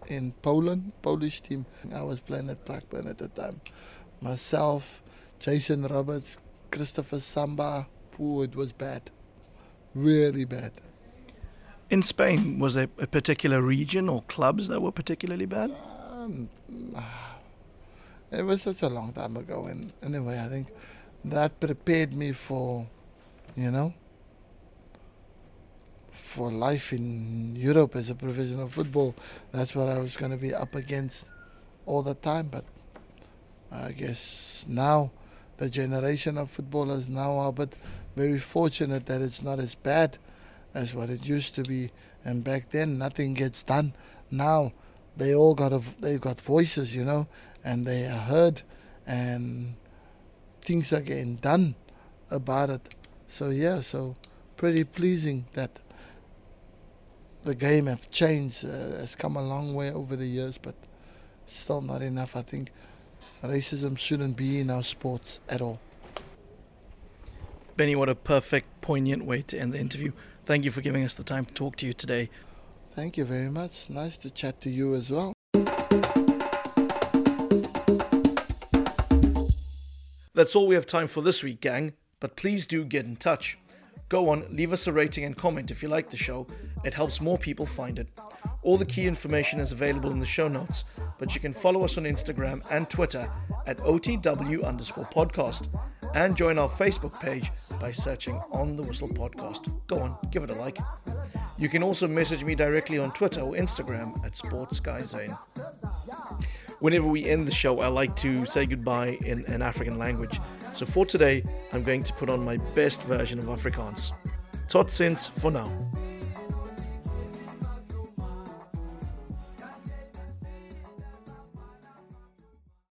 in 0.09 0.33
Poland, 0.43 0.93
Polish 1.03 1.41
team. 1.41 1.65
I 1.95 2.03
was 2.03 2.21
playing 2.21 2.51
at 2.51 2.65
Blackburn 2.65 3.07
at 3.07 3.19
the 3.19 3.29
time. 3.29 3.61
Myself, 4.21 5.03
Jason 5.39 5.87
Roberts, 5.87 6.37
Christopher 6.71 7.21
Samba. 7.21 7.87
Ooh, 8.21 8.43
it 8.43 8.55
was 8.55 8.73
bad. 8.73 9.11
Really 9.95 10.45
bad. 10.45 10.73
In 11.89 12.03
Spain, 12.03 12.59
was 12.59 12.75
there 12.75 12.89
a 12.99 13.07
particular 13.07 13.63
region 13.63 14.09
or 14.09 14.23
clubs 14.23 14.69
that 14.69 14.81
were 14.81 14.93
particularly 14.93 15.47
bad? 15.47 15.75
Um, 16.11 16.49
it 18.31 18.43
was 18.43 18.63
such 18.63 18.83
a 18.83 18.89
long 18.89 19.13
time 19.13 19.37
ago, 19.37 19.67
and 19.67 19.93
anyway, 20.03 20.41
I 20.41 20.49
think 20.49 20.69
that 21.25 21.59
prepared 21.61 22.13
me 22.13 22.33
for, 22.33 22.87
you 23.55 23.71
know, 23.71 23.95
for 26.17 26.51
life 26.51 26.93
in 26.93 27.55
Europe 27.55 27.95
as 27.97 28.11
a 28.11 28.15
professional 28.15 28.67
football. 28.67 29.15
That's 29.53 29.75
what 29.75 29.89
I 29.89 29.99
was 29.99 30.17
going 30.17 30.33
to 30.33 30.39
be 30.39 30.55
up 30.55 30.75
against 30.75 31.27
all 31.85 32.03
the 32.03 32.15
time. 32.15 32.49
But 32.49 32.65
I 33.71 33.93
guess 33.93 34.65
now 34.69 35.11
the 35.59 35.69
generation 35.69 36.39
of 36.39 36.51
footballers 36.51 37.09
now 37.09 37.39
are 37.39 37.53
but 37.53 37.75
very 38.17 38.39
fortunate 38.39 39.07
that 39.07 39.21
it's 39.21 39.43
not 39.43 39.59
as 39.59 39.75
bad 39.75 40.19
as 40.75 40.95
what 40.95 41.11
it 41.11 41.25
used 41.25 41.55
to 41.57 41.63
be. 41.63 41.91
And 42.25 42.43
back 42.43 42.71
then, 42.71 42.99
nothing 42.99 43.35
gets 43.35 43.63
done. 43.63 43.93
Now 44.31 44.73
they 45.17 45.35
all 45.35 45.55
got 45.55 45.73
a, 45.73 45.81
they 46.01 46.19
got 46.19 46.41
voices, 46.41 46.95
you 46.95 47.05
know, 47.05 47.29
and 47.65 47.85
they 47.85 48.07
are 48.07 48.19
heard, 48.19 48.63
and 49.07 49.75
things 50.61 50.93
are 50.93 51.01
getting 51.01 51.37
done 51.37 51.75
about 52.31 52.71
it. 52.71 52.95
So 53.29 53.51
yeah, 53.51 53.81
so 53.81 54.17
pretty 54.57 54.85
pleasing 54.85 55.47
that 55.55 55.79
the 57.47 57.55
game 57.55 57.87
have 57.87 58.11
changed, 58.11 58.65
uh, 58.65 58.99
has 58.99 59.15
come 59.15 59.37
a 59.37 59.43
long 59.43 59.73
way 59.73 59.93
over 59.93 60.17
the 60.17 60.27
years, 60.27 60.59
but 60.59 60.75
still 61.47 61.81
not 61.81 62.03
enough. 62.03 62.35
I 62.37 62.43
think 62.43 62.73
racism 63.43 63.97
shouldn't 63.97 64.37
be 64.37 64.59
in 64.59 64.69
our 64.69 64.83
sports 64.83 65.41
at 65.49 65.63
all. 65.63 65.79
Benny, 67.77 67.95
what 67.95 68.09
a 68.09 68.17
perfect, 68.17 68.81
poignant 68.81 69.25
way 69.25 69.43
to 69.43 69.59
end 69.59 69.73
the 69.73 69.79
interview. 69.79 70.11
Thank 70.45 70.65
you 70.65 70.73
for 70.73 70.81
giving 70.81 71.05
us 71.05 71.15
the 71.15 71.23
time 71.23 71.45
to 71.45 71.55
talk 71.55 71.77
to 71.77 71.87
you 71.87 71.93
today. 71.93 72.31
Thank 72.97 73.17
you 73.17 73.25
very 73.25 73.51
much. 73.51 73.89
Nice 73.89 74.19
to 74.19 74.31
chat 74.31 74.61
to 74.63 74.71
you 74.71 74.95
as 74.95 75.11
well. 75.11 75.33
That's 80.35 80.57
all 80.57 80.67
we 80.67 80.75
have 80.75 80.87
time 80.87 81.07
for 81.07 81.21
this 81.21 81.45
week, 81.45 81.61
gang, 81.61 81.93
but 82.19 82.35
please 82.35 82.67
do 82.67 82.85
get 82.85 83.05
in 83.05 83.17
touch. 83.17 83.57
Go 84.09 84.29
on, 84.29 84.47
leave 84.51 84.73
us 84.73 84.87
a 84.87 84.93
rating 84.93 85.25
and 85.25 85.37
comment 85.37 85.73
if 85.73 85.83
you 85.83 85.89
like 85.89 86.09
the 86.09 86.17
show. 86.17 86.47
It 86.85 86.95
helps 86.95 87.21
more 87.21 87.37
people 87.37 87.67
find 87.67 87.99
it. 87.99 88.09
All 88.63 88.77
the 88.77 88.85
key 88.85 89.07
information 89.07 89.59
is 89.59 89.73
available 89.73 90.13
in 90.13 90.21
the 90.21 90.27
show 90.27 90.47
notes, 90.47 90.85
but 91.19 91.35
you 91.35 91.41
can 91.41 91.53
follow 91.53 91.83
us 91.83 91.99
on 91.99 92.05
Instagram 92.05 92.65
and 92.71 92.89
Twitter 92.89 93.29
at 93.67 93.79
OTW 93.79 94.65
underscore 94.65 95.07
podcast 95.07 95.69
and 96.15 96.37
join 96.37 96.57
our 96.57 96.69
Facebook 96.69 97.19
page 97.21 97.51
by 97.81 97.91
searching 97.91 98.41
On 98.53 98.77
the 98.77 98.83
Whistle 98.85 99.09
Podcast. 99.09 99.73
Go 99.89 99.99
on, 99.99 100.17
give 100.31 100.45
it 100.45 100.51
a 100.51 100.55
like. 100.55 100.79
You 101.59 101.69
can 101.69 101.83
also 101.83 102.07
message 102.07 102.45
me 102.45 102.55
directly 102.55 102.99
on 102.99 103.11
Twitter 103.13 103.41
or 103.41 103.55
Instagram 103.55 104.25
at 104.25 104.35
SportsGuyZane. 104.35 105.37
Whenever 106.81 107.09
we 107.09 107.25
end 107.25 107.49
the 107.49 107.53
show, 107.53 107.81
I 107.81 107.89
like 107.89 108.15
to 108.17 108.47
say 108.47 108.67
goodbye 108.67 109.19
in 109.25 109.45
an 109.47 109.63
African 109.63 109.99
language. 109.99 110.39
So 110.77 110.85
for 110.85 111.07
today, 111.07 111.43
I'm 111.73 111.83
going 111.83 112.03
to 112.03 112.13
put 112.13 112.29
on 112.29 112.45
my 112.45 112.59
best 112.75 113.03
version 113.05 113.39
of 113.39 113.47
Afrikaans. 113.47 114.13
Tot 114.69 114.89
ziens 114.89 115.31
for 115.31 115.51
now. 115.51 115.73